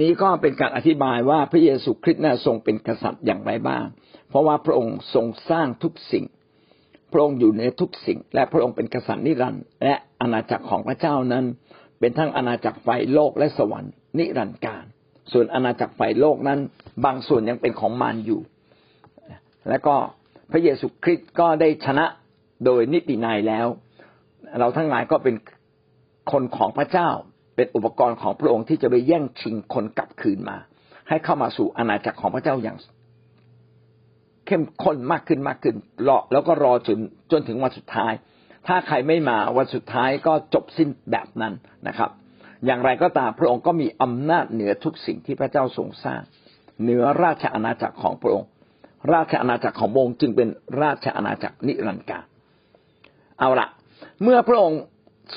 [0.00, 3.84] นี้ก็เป็นการอธิบายว่าพระเยซูคริสต์น่ะทรงเป็นกษัตริย์อย่างไรบ้าง
[4.28, 6.24] เพราะว่าพระองค์ทรงสร้างทุกสิ่ง
[7.12, 11.44] พระองค์อยู่ในทุกสิ่ง และพระองค์เป็นกษัตริย์นิรันดร์และอาณาจักรของพระเจ้านั้น
[12.00, 14.84] เป็นทั้งอาณาจักรไฟโลกและสวรรค์นิรันดร์การ
[15.32, 16.60] ส่วนอาณาจักรไฟโลกนั้น
[17.04, 18.40] บางส่วนยังเป็นของมารอยู่
[19.68, 19.94] และก็
[20.50, 22.06] พระเยซูคริสต์ก็ได้ชนะ
[22.64, 23.66] โดยนิตินายแล้ว
[24.58, 25.34] เราทั้งหลายก็เป็น
[26.32, 27.10] คนของพระเจ้า
[27.56, 30.56] เป็นอุปกรณ์ของพระองค์ที่จะไปแย่งชิงคนกลับคืนมา
[31.08, 32.76] ให้เข้ามาสู่อาณาจักรของพระเจ้าอย่าง
[34.46, 35.76] เข้มข้นมากขึ้นมากขึ้น
[36.08, 36.98] รอแล้วก็รอจน
[37.32, 38.12] จนถึงวันสุดท้าย
[38.66, 41.54] ถ้าใครไม่มาวันสุดท้ายก็จบสิ้นแบบนั้น
[41.88, 42.10] นะครับ
[42.66, 46.20] อย่างไรก็ตามพระองค์ก็มีอำนาจเหนือทุกสิ่งที่พระเจ้าทรงสร้าง
[46.82, 48.48] เหนือราชอาณาจักรของพระองค์
[49.12, 50.48] ราชอาณาจักรของพระองค์จึงเป็น
[50.82, 52.18] ราชอาณาจักรนิรันดร์กา
[53.38, 53.68] เอาละ
[54.22, 54.80] เมื่อพระองค์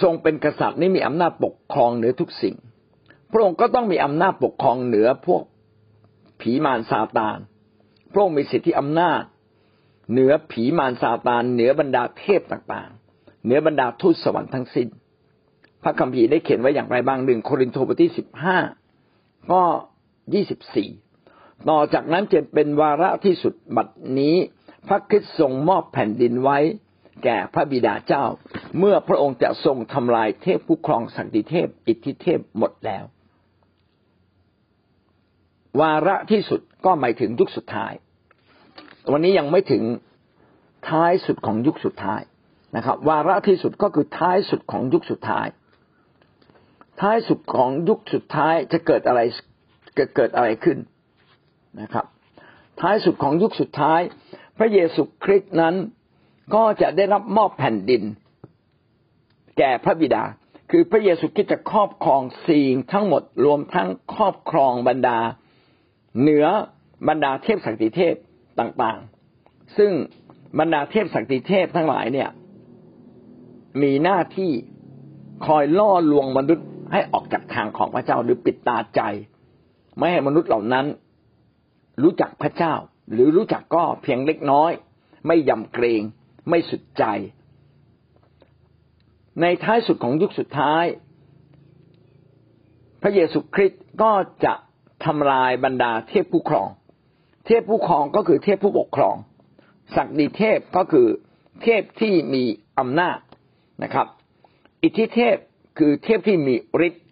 [0.02, 2.56] ทรงเป็นกษัตริย์นี่มีอำนาจปกครองเหนือทุกสิ่ง
[3.32, 5.44] พระองค์ก็ต้องมีอำนาจปกครองเหนือพวก
[6.42, 7.38] ผีมารซาตาน
[8.12, 9.22] พระองค์มีสิทธิอำนาจ
[10.12, 14.88] เหนือผีมารซาตาน เหนือบรรดาเทพต่างๆ เหนือบรรดาทูตสวรรค์ทั้งสิ้น
[15.84, 18.58] พระคัมภีร์ได้เขียนไว้อย่างไรบ้างหนึ่งโครินธ์บทที่สิบห้า
[19.52, 19.62] ก็
[20.34, 20.90] ยี่สิบสี่
[21.70, 23.88] ต่อจากนั้นจะเป็นวาระที่สุดบัด
[24.20, 24.36] นี้
[24.88, 26.60] พระคริสต์ทรงมอบแผ่นดินไว้
[27.24, 28.26] แก่พระบิดาเจ้า
[28.80, 33.04] เมื่อพระองค์จะทรงทำลายเทพผู้ครองสักดิเทพอิทธิเทพหมดแล้ว
[35.82, 37.94] วาระที่สุดก็หมายถึงยุคสุดท้าย
[39.12, 39.84] วันนี้ยังไม่ถึง
[40.90, 42.22] ท้ายสุดของยุคสุดท้าย
[42.76, 45.48] นะครับ วาระที่สุดก็คือท้ายสุดของยุคสุดท้าย
[47.02, 49.22] ท้ายสุดของยุคสุดท้ายจะเกิดอะไร
[50.16, 50.78] เกิดอะไรขึ้น
[51.82, 52.06] นะครับ
[52.82, 54.02] ท้ายสุดของยุคสุดท้าย
[54.58, 55.76] พระเยซูคริสต์นั้น
[56.56, 58.04] ก็จะได้รับมอบแผ่นดิน
[59.58, 60.24] แก่พระบิดา
[60.72, 65.18] คือพระเยซูคริสต์จะครอบครองสิ่งทั้งหมดรวมทั้งครอบครองบรรดา
[66.20, 66.46] เหนือ
[67.08, 68.16] บรรดาเทพสักติเทพ
[68.60, 69.92] ต่างๆ ซึ่ง
[70.60, 72.30] บรรดาเทพสักติเทพทั้งหลายเนี่ย
[73.82, 74.52] มีหน้าที่
[75.46, 79.02] คอยล่อลวงมนุษย์ให้ออกจากทางของพระเจ้าหรือปิดตาใจ
[79.98, 80.86] ไม่ให้มนุษย์เหล่านั้น
[82.04, 82.74] รู้จักพระเจ้า
[83.12, 84.72] หรือรู้จักก็เพียงเล็กน้อย
[85.28, 86.02] ไม่ยำเกรง
[86.50, 87.04] ไม่สุดใจ
[89.42, 90.86] ในท้ายสุดของยุคสุดท้าย
[93.02, 94.12] พระเยซูคริสต์ก็
[94.46, 94.54] จะ
[95.06, 96.70] ทำลายบรรดาเทพผู้ครอง
[97.46, 99.16] เทพผู้ครองก็คือเทพผู้ปกครอง
[99.96, 101.08] ศักดิเทพก็คือ
[101.64, 102.44] เทพที่มี
[102.80, 103.20] อำนาจ
[103.84, 104.08] นะครับ
[104.84, 105.38] อิทธิเทพ
[105.80, 106.56] คือเทพที่มี
[106.88, 107.06] ฤทธิ์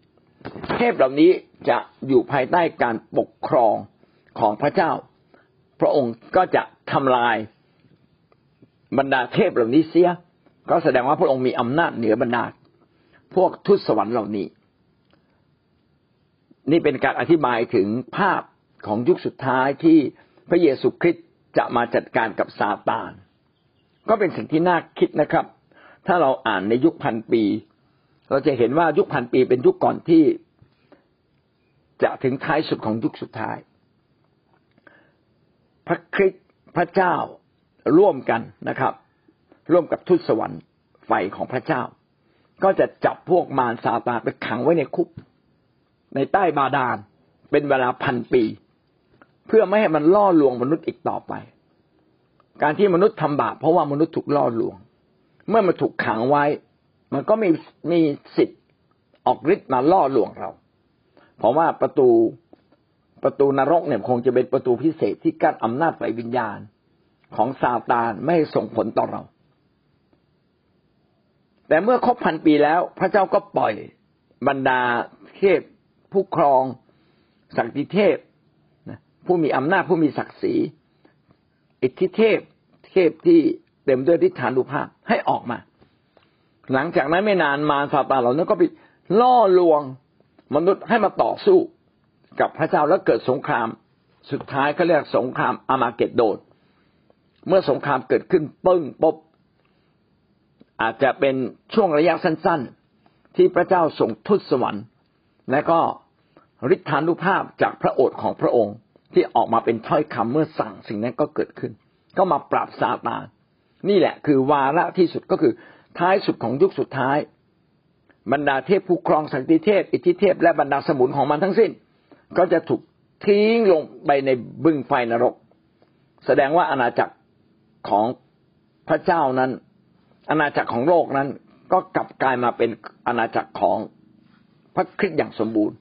[0.77, 1.31] เทพเหล่านี้
[1.69, 1.77] จะ
[2.07, 3.75] อยู่ภายใต้การปกครอง
[4.39, 4.91] ของพระเจ้า
[5.79, 7.37] พระองค์ก็จะทำลาย
[8.97, 10.09] บรรดาเทพเหล่านี้เสีย
[10.69, 12.43] ก็แสดงว่าพระองค์มีอำนาจเหนือบรรดา
[13.35, 14.47] พวกทุตสวรรค์เหล่านี้
[16.71, 17.87] นี่เป็นการอธิบายถึง
[18.17, 18.41] ภาพ
[18.85, 19.97] ของยุคสุดท้ายที่
[20.49, 21.25] พระเยซูคริสต์
[21.57, 23.11] จะมาจัดการกับซาตาน
[24.09, 25.45] ก็เป็นสิ่งที่น่าคิดนะครับ
[26.07, 27.43] ถ้าเราอ่านในยุคพันปี
[28.29, 30.23] เราจะเห็นว่ายุคพันปีเป็นยุคก่อนที่
[32.03, 33.57] จะถึงท้ายสุดของยุคสุดท้าย
[35.87, 37.15] พระคริสต์พระเจ้า
[37.97, 38.93] ร่วมกันนะครับ
[39.71, 40.61] ร่วมกับทุตสวรรค์
[41.07, 41.81] ไฟของพระเจ้า
[42.63, 45.07] ก็จะจับพวกมารซาตานไปขังไว้ในคุก
[46.15, 46.97] ในใต้บาดาล
[47.51, 48.43] เป็นเวลาพันปี
[49.47, 51.33] เพื่อไม่ให้มันล่อลวงมนุษย์อีกต่อไป
[52.61, 54.77] การที่มนุษย์ทำบาปเพราะว่ามนุษย์ถูกล่อลวง
[55.49, 56.45] เมื่อมันถูกขังไว้
[57.13, 57.49] มันก็มี
[57.91, 57.99] มี
[58.37, 58.59] สิทธิ์
[59.25, 60.49] ออกฤทธิ์มาล่อลวงเรา
[61.37, 62.09] เพราะว่าประตู
[63.23, 66.59] ประตูนรกเนี่ยคงจะเป็นประตูพิเศษที่กั้นอำนาจไฟวิญญาณ
[67.35, 69.21] ของซาตานไม่ส่งผลต่อเรา
[71.67, 73.73] แต่เมื่อครบพันปีแล้ว พระเจ้าก็ปล่อย
[74.47, 74.81] บรรดา
[75.37, 75.59] เทพ
[76.11, 76.63] ผู้ครอง
[77.57, 78.17] ศักดิเทพ
[79.25, 80.55] ผู้มีอำนาจผู้มีศักดิ์ศรี
[81.83, 82.39] อิทธิเทพ
[82.91, 83.39] เทพที่
[83.85, 85.57] เต็มด้วยทิฏฐานุภาพให้ออกมา
[86.73, 88.63] หลังจากนั้นไม่นานมาซาตานเหล่านั้นก็ไป
[89.21, 89.81] ล่อลวง
[90.55, 91.59] มนุษย์ให้มาต่อสู้
[92.39, 93.67] กับพระเจ้าแล้วเกิดสงคราม
[94.31, 96.37] สุดท้ายเขาเรียกสงครามอามาเกดโดน
[97.47, 99.15] เมื่อสงครามเกิดขึ้นปึ้งปบ
[100.81, 101.35] อาจจะเป็น
[101.73, 102.61] ช่วงระยะสั้น
[102.99, 104.83] ๆ ที่พระเจ้าส่งทุตสวรรค์
[105.51, 105.79] และก็
[106.73, 108.75] ฤทธานุภาพจากพระโอษฐ์ของพระองค์
[109.13, 111.71] ที่ออกมาเป็นถ้อยคำเมื่อสั่งสิ่งนั้นก็เกิดขึ้น
[112.17, 113.23] ก็มาปราบซาตาน
[113.89, 115.53] นี่แหละคือวาระที่สุดก็คือ
[115.99, 117.17] ท้ายสุดของยุคสุดท้าย
[118.31, 121.71] บรรดาเทพผู้ครองสันติเทพ อิทธิเทพ และบรรดาสมุนของมันทั้งสิ้น
[122.37, 122.81] ก็จะถูก
[123.25, 124.29] ทิ้งลงไปใน
[124.65, 125.33] บึงไฟนรก
[126.25, 127.13] แสดงว่าอาณาจักร
[127.89, 128.05] ของ
[128.87, 129.51] พระเจ้านั้น
[130.29, 131.27] อาณาจักรของโลกนั้น
[131.71, 132.69] ก็กลับกลายมาเป็น
[133.07, 133.77] อาณาจักรของ
[134.75, 135.75] พระคริสต์อย่างสมบูรณ์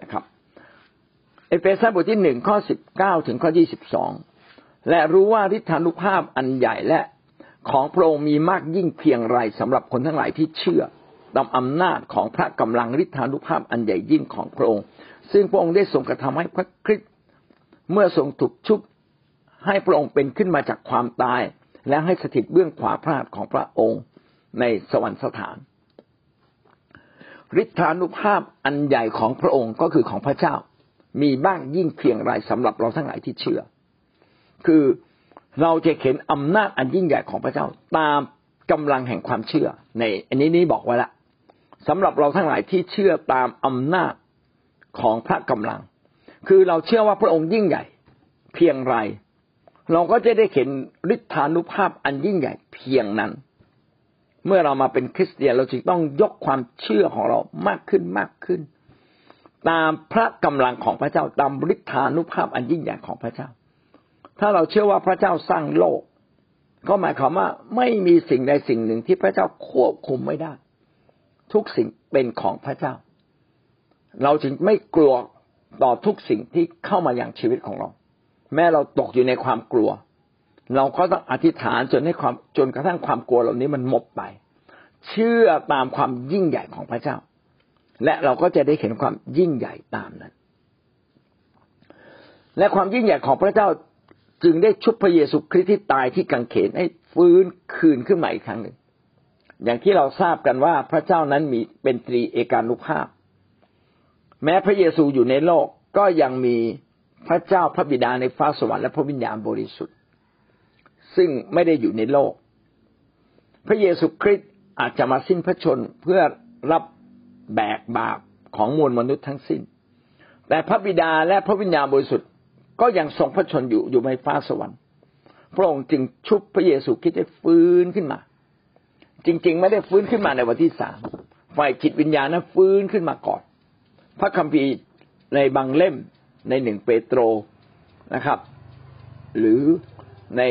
[0.00, 0.24] นะครับ
[1.48, 4.10] เอเฟซัสบทที่หนึ่งข้อสิบเก้าถึงข้อยี่สิบสอง
[4.90, 7.00] และรู้ว่าทิฐานุภาพอันใหญ่และ
[7.70, 10.82] ของพระองค์มีมากยิ่งเพียงไรสำหรับคนทั้งหลายที่เชื่อ
[11.36, 14.84] ตามอำนาจของพระกำลังฤทธานุภาพอันใหญ่ยิ่งของพระองค์
[15.32, 17.08] ซึ่งพระองค์ได้ทรงกระทำให้พระคริสต์
[17.92, 18.80] เมื่อทรงถูกชุบ
[19.66, 21.42] ให้พระองค์เป็นขึ้นมาจากความตาย
[21.88, 24.00] และให้สถิตเบื้องขวาพระหัตถ์ของพระองค์
[24.60, 25.56] ในสวรรคสถาน
[27.62, 30.54] ฤทธานุภาพอันใหญ่ของพระองค์ก็คือของพระเจ้า
[31.22, 33.60] มีบ้างยิ่งเพียงไรสำหรับเราทั้งหลายที่เชื่อ
[34.66, 34.84] คือ
[35.62, 37.66] เราจะเห็นอำนาจอันยิ่งใหญ่ของพระเจ้า
[37.98, 38.20] ตาม
[38.72, 39.68] กำลังแห่งความเชื่อ
[39.98, 41.10] ใน อันนี้นี่บอกไว้ละ
[41.88, 44.12] สำหรับเราทั้งหลายที่เชื่อตามอำนาจ
[45.00, 45.80] ของพระกำลัง
[46.48, 47.84] คือเราเชื่อว่าพระองค์ยิ่งใหญ่
[48.54, 48.96] เพียงไร
[49.92, 50.68] เราก็จะได้เห็น
[51.14, 53.30] ฤทธานุภาพอันยิ่งใหญ่เพียงนั้น
[54.46, 57.38] เมื่อเรามาเป็นคริสเตียนเราจึงต้องยกความเชื่อของเรา
[57.68, 58.60] มากขึ้นมากขึ้น
[59.68, 63.48] ตามพระกำลังของพระเจ้าตามฤทธานุภาพอันยิ่งใหญ่ของพระเจ้า
[64.40, 66.00] ถ้าเราเชื่อว่าพระเจ้าสร้างโลก
[66.88, 70.52] ก็หมายความว่าไม่มีสิ่งใดสิ่งหนึ่งที่พระเจ้าควบคุมไม่ได้
[71.52, 72.92] ทุกสิ่งเป็นของพระเจ้า
[74.22, 75.14] เราจึงไม่กลัว
[75.82, 77.88] ต่อทุกสิ่งที่เข้ามาอย่างชีวิตของเรา
[78.54, 79.90] แม้เราตกอยู่ในความกลัว
[80.76, 84.22] เราก็ต้องอธิษฐานจนให้ความจนกระทั่งความกลัวเหล่านี้มันหมดไป
[85.08, 87.16] เชื่อตามความยิ่งใหญ่ของพระเจ้า
[88.04, 90.32] และเราก็จะได้เห็นความยิ่งใหญ่ตามนั้น
[92.58, 93.68] และความยิ่งใหญ่ของพระเจ้า
[94.44, 97.44] จึงได้ชุบพระเยซูคริสต์ที่ตายที่กังเขนให้ฟื้น
[97.74, 98.76] คืนขึ้นมาอีกครั้งหนึ่ง
[99.64, 103.06] อย่างที่เราทราบกันว่าพระเจ้านั้นมีเป็นตรีเอกานุภาพ
[104.44, 105.66] แม้พระเยซูอยู่ในโลก
[105.98, 106.56] ก็ยังมี
[107.28, 109.96] พระเจ้าพระบิดาในฟ้าสวรรค์และพระวิญญาณบริสุทธิ์
[111.16, 112.32] ซึ่งไม่ได้อยู่ในโลก
[113.66, 114.48] พระเยซูคริสต์
[114.80, 116.20] อาจจะมาสิ้นพระชนเพื่อ
[116.72, 116.82] รับ
[117.54, 118.18] แบกบาป
[118.56, 119.60] ของมวลมนุษย์ทั้งสิ้น
[120.48, 122.28] แต่พระบิดาและพระวิญญาณบริสุทธิ์
[122.80, 124.78] ก็ยังทรงพระชนอยู่อยู่ในฟ้าสวรรค์
[125.56, 128.18] พระองค์จึงชุบพระเยซูคริสต์ให้ฟื้นขึ้นมา
[129.26, 130.98] จริง ๆ ไม่ได้ฟื้นขึ้นมาในวันที่สาม
[131.56, 133.42] ฝ่ายจิตวิญญาณนั้นฟื้นขึ้นมาก่อน
[134.20, 134.70] พระคัมภีร์
[135.34, 135.94] ในบางเล่ม
[136.48, 137.18] ในหนึ่งเปโตร
[138.14, 138.38] นะครับ
[139.38, 139.62] หรือ
[140.36, 140.42] ใน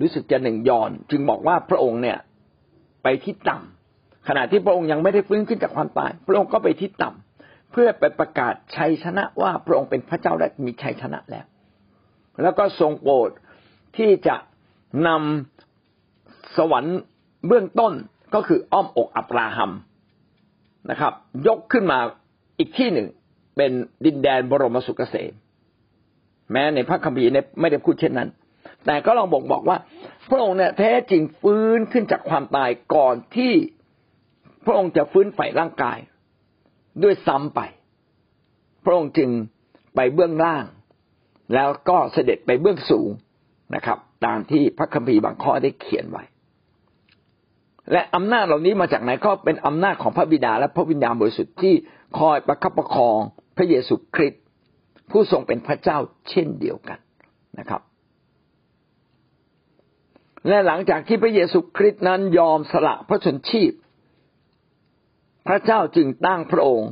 [0.00, 2.18] รู้สึกจะหนึ่งยอน จึงบอกว่าพระองค์เนี่ย
[3.02, 11.46] ไปที่ต่ำขณะที่พระองค์ยังไม่ได้ฟื้นขึ้นจากความตาย พระองค์ก็ไปที่ต่ำเพื่อไปประกาศชัยชนะว่าพระองค์เป็นพระเจ้าและมีชัยชนะแล้ว
[12.42, 13.30] แล้วก็ทรงโปรด
[13.96, 14.36] ที่จะ
[15.06, 16.98] นำสวรรค์
[17.46, 17.92] เบื้องต้น
[18.34, 19.70] ก็คืออ้อมอกอับราฮัม
[20.90, 21.12] นะครับ
[21.46, 21.98] ยกขึ้นมา
[22.58, 23.08] อีกที่หนึ่ง
[23.58, 23.72] เป็น
[24.04, 25.32] ดินแดนบรมสุขเกษม
[26.52, 28.28] แม้ในพระคัมภีร์ไม่ได้พูดเช่นนั้น
[28.86, 29.78] แต่ก็ลองบอกบอกว่า
[30.30, 33.52] พระองค์เนี่ยแท้จริงฟื้นขึ้นจากความตายก่อนที่
[34.66, 35.98] พระองค์จะฟื้นฝ่ร่างกาย
[37.02, 37.60] ด้วยซ้ำไป
[38.84, 39.30] พระองค์จึง
[39.94, 40.64] ไปเบื้องล่าง
[41.54, 43.10] แล้วก็เสด็จไปเบื้องสูง
[43.74, 46.24] นะครับ ตามที่พระคัมภีร์บางข้อได้เขียนไว้
[47.92, 51.74] และอำนาจเหล่านี้มาจากไหนก็เป็นอำนาจของพระบิดาและพระวิญญาณบริสุทธิ์ที่
[52.18, 53.18] คอยประคับประคอง
[53.58, 54.42] พระเยซูคริสต์
[55.10, 56.98] ผู้ทรงเป็นพระเจ้าเช่นเดียวกัน
[57.58, 57.82] นะครับ
[60.48, 63.72] และหลังจากที่พระเยซูคริสต์นั้นยอมสละพระชนชีพ
[65.48, 66.90] พระเจ้าจึงตั้งพระองค์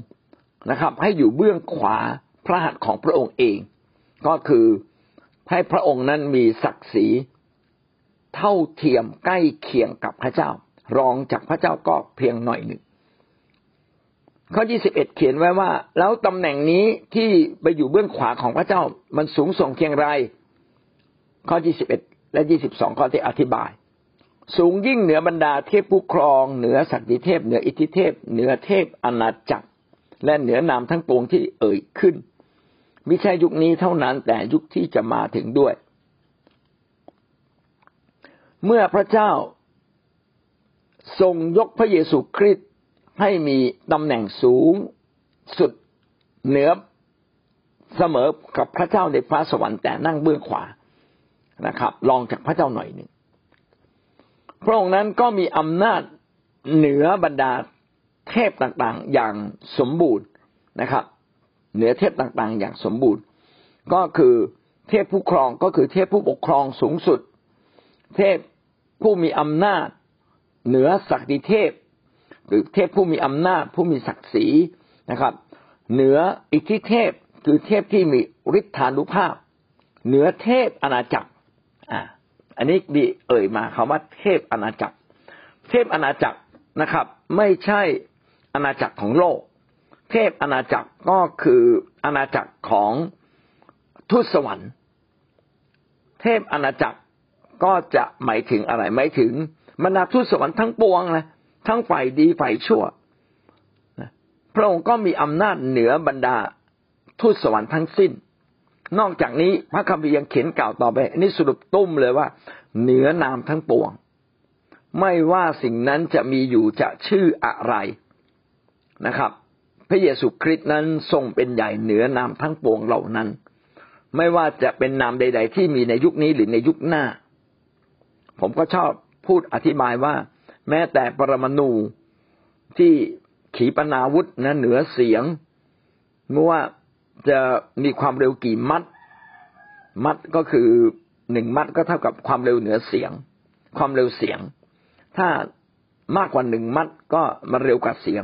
[0.71, 1.99] นะครับ ให้อยู่เบื้องขวา
[2.47, 3.59] พระหัตถ์ของพระองค์เอง
[4.27, 4.67] ก็คือ
[5.51, 7.07] ให้พระองค์นั้นมีศักดิ์ศรี
[8.37, 10.51] เท่าเทียมใกล้เคียงกับพระเจ้า
[10.99, 12.83] รองจากพระเจ้าก็เพียงหน่อยหนึ่ง
[14.55, 16.85] ข้อยี่สิบเอ็ดเขียนไว้ว่า แล้วตำแหน่งนี้
[17.15, 17.29] ที่
[17.63, 18.81] ไปอยู่เบื้องขวาของพระเจ้า
[19.17, 20.07] มันสูงส่งเพียงไร
[21.49, 22.01] ข้อยี่สิบเอ็ด
[22.33, 23.71] และยี่สิบสองข้อที่อธิบาย
[24.57, 29.69] สูงยิ่งเหนือบรรดาเทพผู้ครอง เหนือสักดิเทพ เหนืออิทธิเทพ เหนือเทพอนาจักร
[30.25, 32.15] และเหนือนามทั้งปวงที่เอ่ยขึ้น
[33.07, 35.75] ไม่ใช่ยุคนี้เท่านั้นแต่ยุคที่จะมาถึงด้วย
[38.65, 39.31] เมื่อพระเจ้า
[41.21, 42.69] ทรงยกพระเยซูคริสต์
[43.21, 43.59] ให้มี
[43.93, 44.73] ตำแหน่งสูง
[45.59, 45.71] สุด
[46.49, 46.71] เหนือ
[47.97, 50.65] เสมอกับพระเจ้าในฟ้าสวรรค์แต่นั่งเบื้องขวา
[51.67, 53.11] นะครับรองจากพระเจ้าหน่อยหนึ่ง
[54.65, 56.01] พระองค์นั้นก็มีอำนาจ
[56.77, 57.53] เหนือบรรดา
[58.31, 59.35] เทพต่างๆ อย่าง
[59.79, 60.27] สมบูรณ์
[60.81, 61.05] นะครับ
[61.77, 63.23] เหนือเทพต่างๆ อย่างสมบูรณ์
[63.93, 64.35] ก็คือ
[64.89, 67.21] เทพผู้ครองก็คือเทพผู้ปกครองสูงสุด
[68.17, 68.37] เทพ
[69.03, 69.87] ผู้มีอำนาจ
[70.69, 71.71] เหนือศักดิเทพ
[72.49, 74.47] หรือเทพผู้มีอำนาจผู้มีศักดิ์ศรี
[75.11, 75.33] นะครับ
[75.93, 76.19] เหนือ
[76.53, 77.11] อิทธิเทพ
[77.45, 78.21] คือเทพที่มี
[78.59, 79.35] ฤทธานุภาพ
[80.07, 81.29] เหนือเทพอาณาจักร
[81.93, 82.01] อ่า
[82.59, 84.97] อันนี้ดีเอ่ยมาคำว่าเทพอาณาจักร
[85.69, 86.39] เทพอาณาจักร
[86.81, 87.83] นะครับ ไม่ใช่
[88.55, 89.39] อาณาจักรของโลก
[90.11, 91.63] เทพอาณาจักรก็คือ
[92.05, 92.93] อาณาจักรของ
[94.11, 94.71] ทูตสวรรค์
[96.21, 96.99] เทพอาณาจักร
[97.65, 99.33] ก็จะหมายถึงอะไรหมายถึง
[99.85, 101.27] บรรดาทูตสวรรค์ทั้งปวงนะ
[101.69, 102.83] ทั้งฝ่ายดีฝ่ายชั่ว
[104.55, 106.37] พระองค์ก็มีอำนาจเหนือบรรดา
[107.21, 108.13] ทูตสวรรค์ทั้งสิ้น
[108.99, 112.27] นอกจากนี้พระคัมภีร์ยังเขียนกล่าวต่อไป นี่สรุปตุ้มเลยว่า
[112.83, 113.91] เหนือนามทั้งปวง
[115.01, 117.75] ไม่ว่าสิ่งนั้นจะมีอยู่จะชื่ออะไร
[119.07, 119.31] นะครับ
[119.89, 123.29] พระเยซูคริสต์นั้นทรงเป็นใหญ่เหนือนามทั้งปวงเหล่านั้น
[124.17, 127.05] ไม่ว่าจะเป็นนามใด ๆ ที่มีในยุคนี้หรือในยุคหน้า
[128.41, 128.91] ผมก็ชอบ
[129.27, 130.15] พูดอธิบายว่า
[130.69, 131.71] แม้แต่ปรมาณู
[132.79, 132.93] ที่
[133.57, 135.23] ขีปนาวุธนะเหนือเสียง
[136.31, 136.61] เมื่อว่า
[137.29, 137.39] จะ
[137.83, 138.83] มีความเร็วกี่มัด
[140.05, 140.69] มัดก็คือ
[141.33, 143.11] หนึ่งมัดก็เท่ากับความเร็วเหนือเสียง
[143.79, 144.39] ความเร็วเสียง
[145.17, 145.29] ถ้า
[146.17, 148.23] มากกว่าหนึ่งมัดก็มันเร็วกว่าเสียง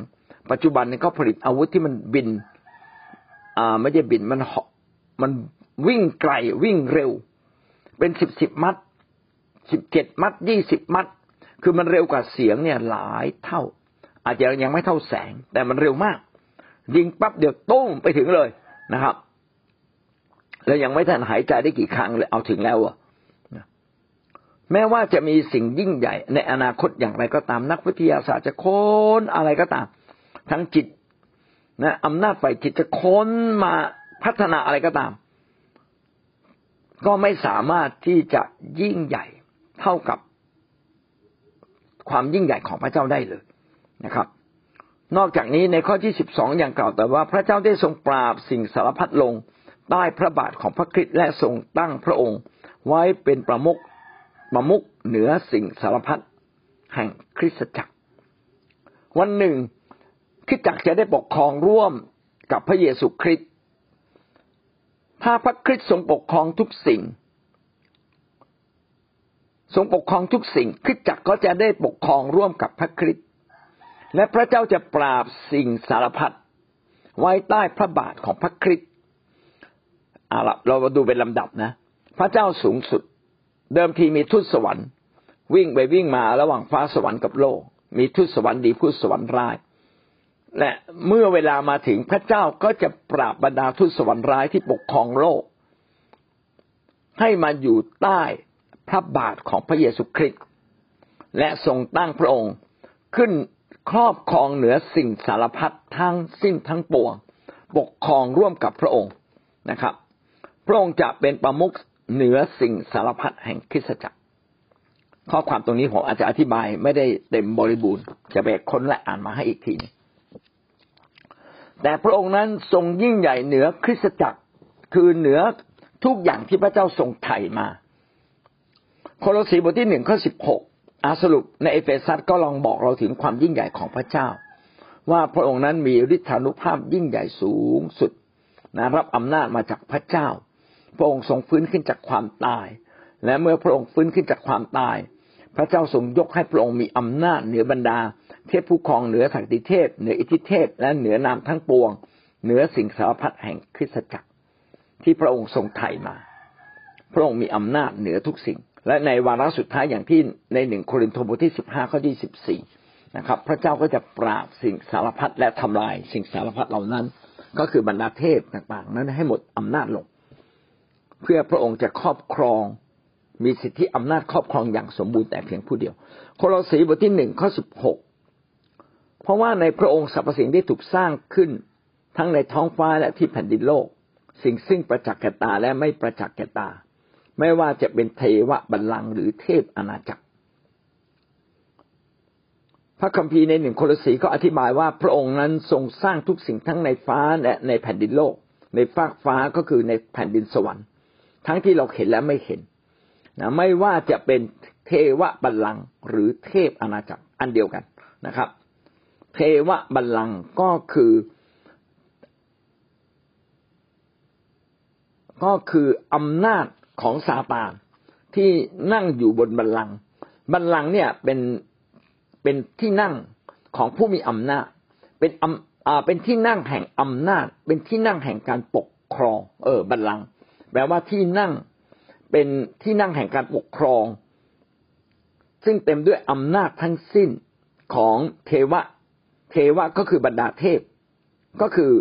[0.51, 2.29] ปัจจุบันนี้ก็ผลิตอาวุธที่มันบิน
[3.59, 4.69] อ่าไม่ใช่บินมันเหาะ
[5.23, 5.31] มัน
[5.87, 6.33] วิ่งไกล
[6.65, 7.11] วิ่งเร็ว
[7.99, 8.77] เป็นสิบสิบมัด
[9.71, 11.07] สิบเจ็ดมัดยี่สิบมัด
[11.63, 13.63] คือมันเร็วกว่าเสียงเนี่ยหลายเท่า
[14.25, 16.19] อาจจะยังไม่เท่าแสง แต่มันเร็วมาก
[16.97, 18.49] ยิงปั๊บเดี๋ยวตุ้มไปถึงเลย
[18.93, 19.15] นะครับ
[20.67, 22.95] แล้วยังไม่ทันหายใจได้กี่ครั้งเลยเอาถึงแล้วอะ
[24.73, 28.83] แม้ว่าจะมีสิ่งยิ่งใหญ่ ในอนาคตอย่างไรก็ตามนักวิทยาศาสตร์จะค้
[29.21, 29.87] นอะไรก็ตาม
[30.51, 30.87] ทั้งจิต
[31.83, 33.29] นะอำนาจฝ่ายจิตจะค้น
[33.65, 33.75] มา
[34.25, 35.13] พัฒนาอะไรก็ตาม
[37.07, 38.43] ก็ไม่สามารถที่จะ
[38.81, 39.25] ยิ่งใหญ่
[39.81, 40.19] เท่ากับ
[42.11, 43.43] ความยิ่งใหญ่ของพระเจ้าได้เลย
[44.05, 44.27] นะครับ
[45.17, 49.33] นอกจากนี้ในข้อที่สิบสองอย่างกล่าวแต่ว่าพระเจ้าได้ทรงปราบสิ่งสารพัดลง
[49.91, 52.39] ใต้พระบาทของพระคริสต์และทรงตั้งพระองค์
[52.89, 53.79] ไว้เป็นประมุข
[54.53, 56.23] ประมุขเหนือสิ่งสารพัด
[56.95, 57.93] แห่งคริสตจักร
[59.19, 59.55] วันหนึ่ง
[60.49, 61.93] คริสตจักรจะได้ปกครองร่วม
[62.53, 63.49] กับพระเยซูคริสต์
[65.23, 67.01] ถ้าพระคริสต์ทรงปกครองทุกสิ่ง
[69.75, 73.27] ทรงปกครองทุกสิ่งคริสจักรก็จะได้ปกครองร่วมกับพระคริสต์
[74.15, 76.35] และพระเจ้าจะปราบสิ่งสารพัด
[77.21, 78.89] ไว้ใต้พระบาทของพระคริสต์
[80.29, 81.71] เอาละเรามาดูเป็นลำดับนะ
[82.19, 83.03] พระเจ้าสูงสุด
[83.75, 84.87] เดิมทีมีทูตสวรรค์
[85.55, 87.61] วิ่งไปวิ่งมาระหว่างฟ้าสวรรค์กับโลก
[87.99, 89.57] มีทูตสวรรค์ดีทูตสวรรค์ร้าย
[90.59, 90.73] และ
[91.07, 95.43] เมื่อเวลามาถึงพระเจ้าก็จะปราบบรรดาทูตสวรรค์ร้ายที่ปกครองโลก
[97.21, 98.23] ให้มาอยู่ใต้
[98.89, 100.43] พระบาทของพระเยซูคริสต์
[101.39, 102.53] และทรงตั้งพระองค์
[103.17, 103.33] ขึ้น
[103.91, 107.13] ครอบครองเหนือสิ่งสารพัดทั้งสิ้นทั้งปวง
[107.77, 109.13] ปกครองร่วมกับพระองค์
[109.71, 109.95] นะครับ
[110.67, 111.73] พระองค์จะเป็นประมุข
[112.15, 114.19] เหนือสิ่งสารพัดแห่งคริสตจักร
[115.31, 119.75] ข้อความตรงนี้ผมอาจจะอธิบายไม่ได้เต็มบริบูรณ์จะไปค้นและอ่านมาให้อีกที
[121.83, 124.41] แต่พระองค์นั้นทรงยิ่งใหญ่เหนือคริสตจักร
[124.95, 125.41] คือเหนือ
[126.05, 127.67] ทุกอย่างที่พระเจ้าทรงไถ่มา
[129.25, 130.61] โคโลสีบทที่หนึ่งข้อสิบหก
[131.05, 134.29] อาสรุปในเอเฟซัสก็ลองบอกเราถึงความยิ่งใหญ่ของพระเจ้า
[135.11, 138.11] ว่าพระองค์นั้นมีฤทธานุภาพยิ่งใหญ่สูงสุด
[138.77, 140.29] นะรับอำนาจมาจากพระเจ้า
[140.97, 142.67] พระองค์ทรงฟื้นขึ้นจากความตาย
[143.25, 144.97] และเมื่อพระองค์ฟื้นขึ้นจากความตาย
[145.57, 147.99] พระเจ้าทรงยกให้พระองค์มีอำนาจเหนือบรรดา
[148.49, 151.91] เทพผู้ครองเหนือศักดิเทพ เหนืออิทธิเทพ และเหนือนามทั้งปวง
[152.45, 154.29] เหนือสิ่งสารพัดแห่งคริสตจักร
[155.03, 156.17] ที่พระองค์ทรงไถ่มา
[157.13, 160.21] พระองค์มีอำนาจเหนือทุกสิ่ง และในวาระสุดท้ายอย่างที่
[160.55, 162.61] ในหนึ่งโครินธ์บทที่สิบห้าข้อที่สิบสี่
[163.17, 167.05] นะครับ พระเจ้าก็จะปราบสิ่งสารพัดและทำลาย สิ่งสารพัดเหล่านั้น
[167.59, 170.05] ก็คือบรรดาเทพต่างๆ นั้นให้หมดอำนาจลง
[171.23, 172.63] เพื่อพระองค์จะครอบครอง
[173.45, 175.95] มีสิทธิอำนาจครอบครองอย่างสมบูรณ์แต่เพียงผู้เดียว
[176.37, 177.99] โคโลสีบทที่หนึ่งข้อสิบหก
[179.23, 181.51] เพราะว่าในพระองค์สรรพสิ่งได้ถูกสร้างขึ้น
[182.17, 183.87] ทั้งในท้องฟ้าและที่แผ่นดินโลก
[184.43, 186.69] สิ่งซึ่งประจักษ์แก่ตาและไม่ประจักษ์แก่ตา
[187.43, 190.23] ไม่ว่าจะเป็นเทวบัลลังก์หรือเทพอาณาจักร
[193.01, 198.35] พระคัมภีร์ในหนึ่งโคลสีก็อธิบายว่าพระองค์นั้นทรงสร้างทุกสิ่งทั้งในฟ้าและในแผ่นดินโลก
[198.75, 200.85] ในฟากฟ้าก็คือในแผ่นดินสวรรค์
[201.47, 202.61] ทั้งที่เราเห็นและไม่เห็น
[203.41, 204.41] นะไม่ว่าจะเป็น
[204.87, 207.83] เทวบัลลังก์หรือเทพอาณาจักรอันเดียวกัน
[208.27, 208.49] นะครับ
[209.35, 211.13] เทวบัลลังก์ก็คือ
[215.45, 216.67] ก็คืออำนาจ
[217.03, 217.73] ของซาตาน
[218.35, 218.51] ที่
[218.93, 219.97] นั่งอยู่บนบัลลังก์
[220.53, 221.39] บัลลังก์เนี่ยเป็น
[222.43, 223.15] เป็นที่นั่ง
[223.77, 224.67] ของผู้มีอำนาจ
[225.19, 225.31] เป็น
[225.87, 230.25] อ่าเป็นที่นั่งแห่งอำนาจ เป็นที่นั่งแห่งการปกครอง เออ บัลลังก์
[230.73, 231.53] แปลว่าที่นั่ง
[232.31, 232.49] เป็น
[232.83, 234.05] ที่นั่งแห่งการปกครอง
[235.65, 237.29] ซึ่งเต็มด้วยอำนาจทั้งสิ้น
[237.95, 238.17] ของ
[238.47, 238.83] เทวะ
[239.51, 240.81] เทวะก็คือบรรดาเทพ
[241.63, 241.93] ก็คือ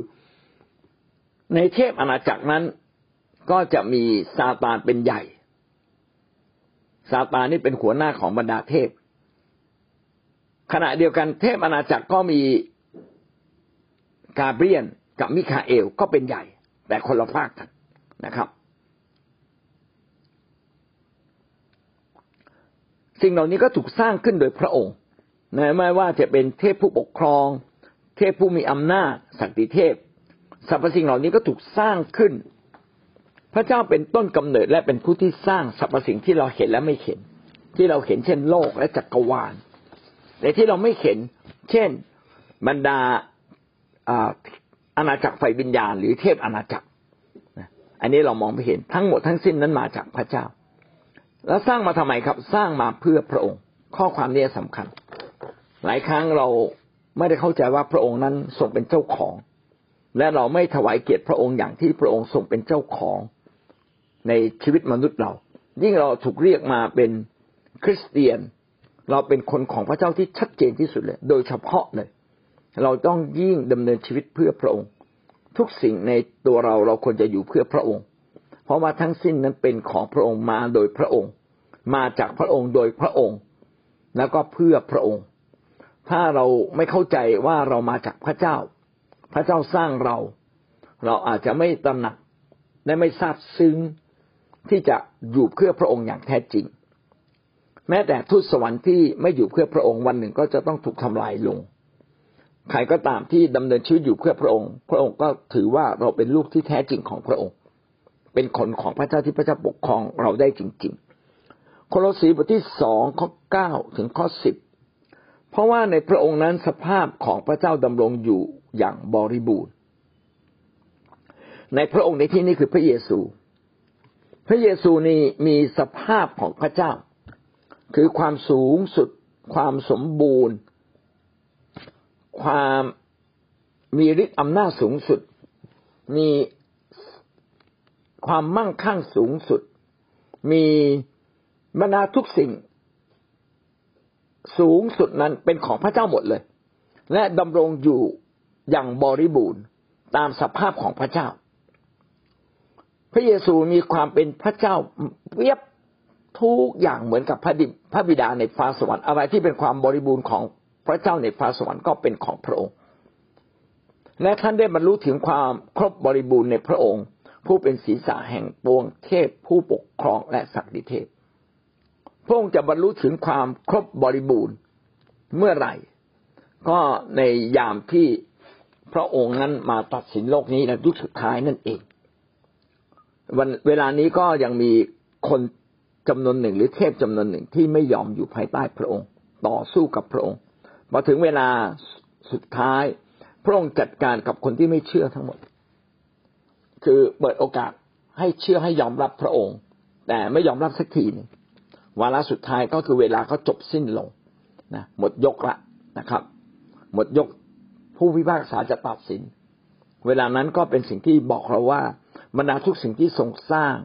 [1.55, 2.63] ในเทพอาณาจักรนั้น
[3.49, 4.03] ก็จะมี
[4.37, 5.21] ซาตานเป็นใหญ่
[7.11, 8.89] ซาตานนี่เป็นหัวหน้าของบรรดาเทพ
[10.73, 12.41] ขณะเดียวกันเทพอาณาจักรก็มี
[14.39, 14.85] กาเบรียน
[15.19, 16.43] กับมิคาเอลก็เป็นใหญ่
[16.87, 17.67] แต่คนละภาคกัน
[18.25, 18.47] นะครับ
[23.21, 24.93] สิ่งเหล่านี้ก็ถูกสร้างขึ้นโดยพระองค์
[25.57, 27.47] นะไม่ว่าจะเป็นเทพผู้ปกครอง
[28.17, 29.93] เทพผู้มีอำนาจสักติเทพ
[30.69, 32.33] สรรพสิ่งเหล่านี้ก็ถูกสร้างขึ้น
[33.53, 37.19] พระเจ้าเป็นต้นกำเนิดและเป็นผู้ที่สร้างสรรพสิ่งที่เราเห็นและไม่เห็น
[37.75, 39.53] ที่เราเห็นเช่นโลกและจักรวาล
[40.39, 41.17] แต่ที่เราไม่เห็น
[41.71, 41.89] เช่น
[42.67, 42.97] บรรดา
[44.97, 46.87] อาณาจักรไฟวิญญาณ หรือเทพอาณาจักร
[48.01, 50.43] อันนี้เรามองไม่เห็นทั้งหมดทั้งสิ้นนั้นมาจากพระเจ้า
[51.47, 53.59] แล้วสร้างมาทำไมครับ สร้างมาเพื่อพระองค์
[53.97, 54.87] ข้อความนี้สำคัญ
[55.85, 56.47] หลายครั้งเรา
[57.17, 59.33] ไม่ได้เข้าใจว่าพระองค์นั้นทรงเป็นเจ้าของ
[60.17, 63.19] และเราไม่ถวายเกียรติพระองค์อย่างที่พระองค์ทรงเป็นเจ้าของ
[64.27, 65.31] ในชีวิตมนุษย์เรา
[65.83, 67.11] ยิ่งเราถูกเรียกมาเป็น
[67.83, 68.39] คริสเตียน
[69.09, 72.07] เราเป็นคนของพระเจ้าที่ชัดเจนที่สุดเลย โดยเฉพาะเลย
[72.83, 74.87] เราต้องยิ่งดำเนินชีวิตเพื่อพระองค์
[75.57, 76.11] ทุกสิ่งใน
[76.47, 78.03] ตัวเราเราควรจะอยู่เพื่อพระองค์
[78.65, 81.31] เพราะว่าทั้งสิ้นนั้นเป็นของพระองค์มาโดยพระองค์
[81.95, 83.37] มาจากพระองค์โดยพระองค์
[84.17, 85.23] แล้วก็เพื่อพระองค์
[86.09, 88.55] ถ้าเราไม่เข้าใจว่าเรามาจากพระเจ้า
[89.33, 90.17] พระเจ้าสร้างเรา
[91.05, 92.15] เราอาจจะไม่ตระหนัก
[92.85, 93.77] และไม่ทราบซึ้ง
[94.69, 94.97] ที่จะ
[95.31, 96.65] อยู่เพื่อพระองค์อย่างแท้จริง
[97.89, 101.57] แม้แต่ทูตสวรรค์ที่ไม่อยู่เพื่อพระองค์วันหนึ่งก็จะต้องถูกทำลายลง
[102.71, 107.55] ใครก็ตามที่ดำเนินชีวิตอยู่เพื่อพระองค์ พระองค์ก็ถือว่าเราเป็นลูกที่แท้จริงของพระองค์
[108.33, 110.93] เป็นคนของพระเจ้าที่พระเจ้าปกครองเราได้จริง
[111.39, 114.55] ๆ โคโลสีบทที่สองข้อเก้าถึงข้อสิบ
[115.51, 118.41] เพราะว่าในพระองค์นั้นสภาพของพระเจ้าดำรงอยู่
[118.77, 119.73] อย่างบริบูรณ์
[121.75, 123.19] ในพระองค์ในที่นี้คือพระเยซู
[124.51, 126.91] ระเยซูนี่มีสภาพของพระเจ้า
[127.95, 129.09] คือความสูงสุด
[129.53, 130.55] ความสมบูรณ์
[132.41, 132.81] ความ
[133.97, 135.19] มีฤทธิ์อำนาจสูงสุด
[136.17, 136.29] มี
[138.27, 139.61] ความมั่งคั่งสูงสุด
[140.51, 140.65] มี
[141.79, 142.51] บรรดาทุกสิ่ง
[144.59, 146.41] สูงสุดนั้นเป็นของพระเจ้าหมดเลย
[147.13, 148.01] และดำรงอยู่
[148.71, 149.61] อย่างบริบูรณ์
[150.15, 151.27] ตามสภาพของพระเจ้า
[153.13, 154.75] พระเยซูมีความเป็นพระเจ้า
[155.37, 155.59] เวียบ
[156.41, 160.43] ทุกอย่างเหมือนกับพระดิพระบิดาในฟ้าสวรรค์อะไรที่เป็นความบริบูรณ์ของ
[160.87, 162.73] พระเจ้าในฟ้าสวรรค์ก็เป็นของพระองค์
[164.23, 167.03] และท่านได้บรรลุถึงความครบบริบูรณ์ในพระองค์
[167.45, 171.05] ผู้เป็นศีรษะแห่งปวงเทพผู้ปกครองและศักดิเทพ
[172.25, 174.55] พระองค์จะบรรลุถึงความครบบริบูรณ์
[175.37, 175.73] เมื่อไหร่
[176.69, 176.79] ก็
[177.17, 177.21] ใน
[177.57, 178.07] ยามที่
[178.93, 181.79] พระองค์นั้นมาตัดสินโลกนี้ในยุคสุดท้ายนั่นเอง
[183.37, 184.71] วันเวลานี้ก็ยังมี
[185.29, 185.41] คน
[186.09, 189.05] จำนวนหนึ่ง หรือเทพจำนวนหนึ่งที่ไม่ยอมอยู่ภายใต้พระองค์
[189.47, 190.39] ต่อสู้กับพระองค์
[190.91, 191.47] พอถึงเวลา
[192.31, 192.83] สุดท้าย
[193.45, 195.37] พระองค์จัดการกับคนที่ไม่เชื่อทั้งหมด
[196.83, 197.71] คือเปิดโอกาส
[198.19, 199.55] ให้เชื่อให้ยอมรับพระองค์
[200.07, 201.27] แต่ไม่ยอมรับสักทีนึง
[201.99, 204.07] วาระสุดท้ายก็คือเวลาเขาจบสิ้นลง
[204.75, 205.55] นะหมดยกละ
[205.99, 206.21] นะครับ
[206.93, 207.27] หมดยก
[207.97, 209.21] ผู้พิพากษาจะตัดสิน
[210.07, 211.81] เวลานั้นก็เป็นสิ่งที่บอกเราว่า
[212.37, 213.75] บรรดาทุกสิ่งที่ทรงสร้าง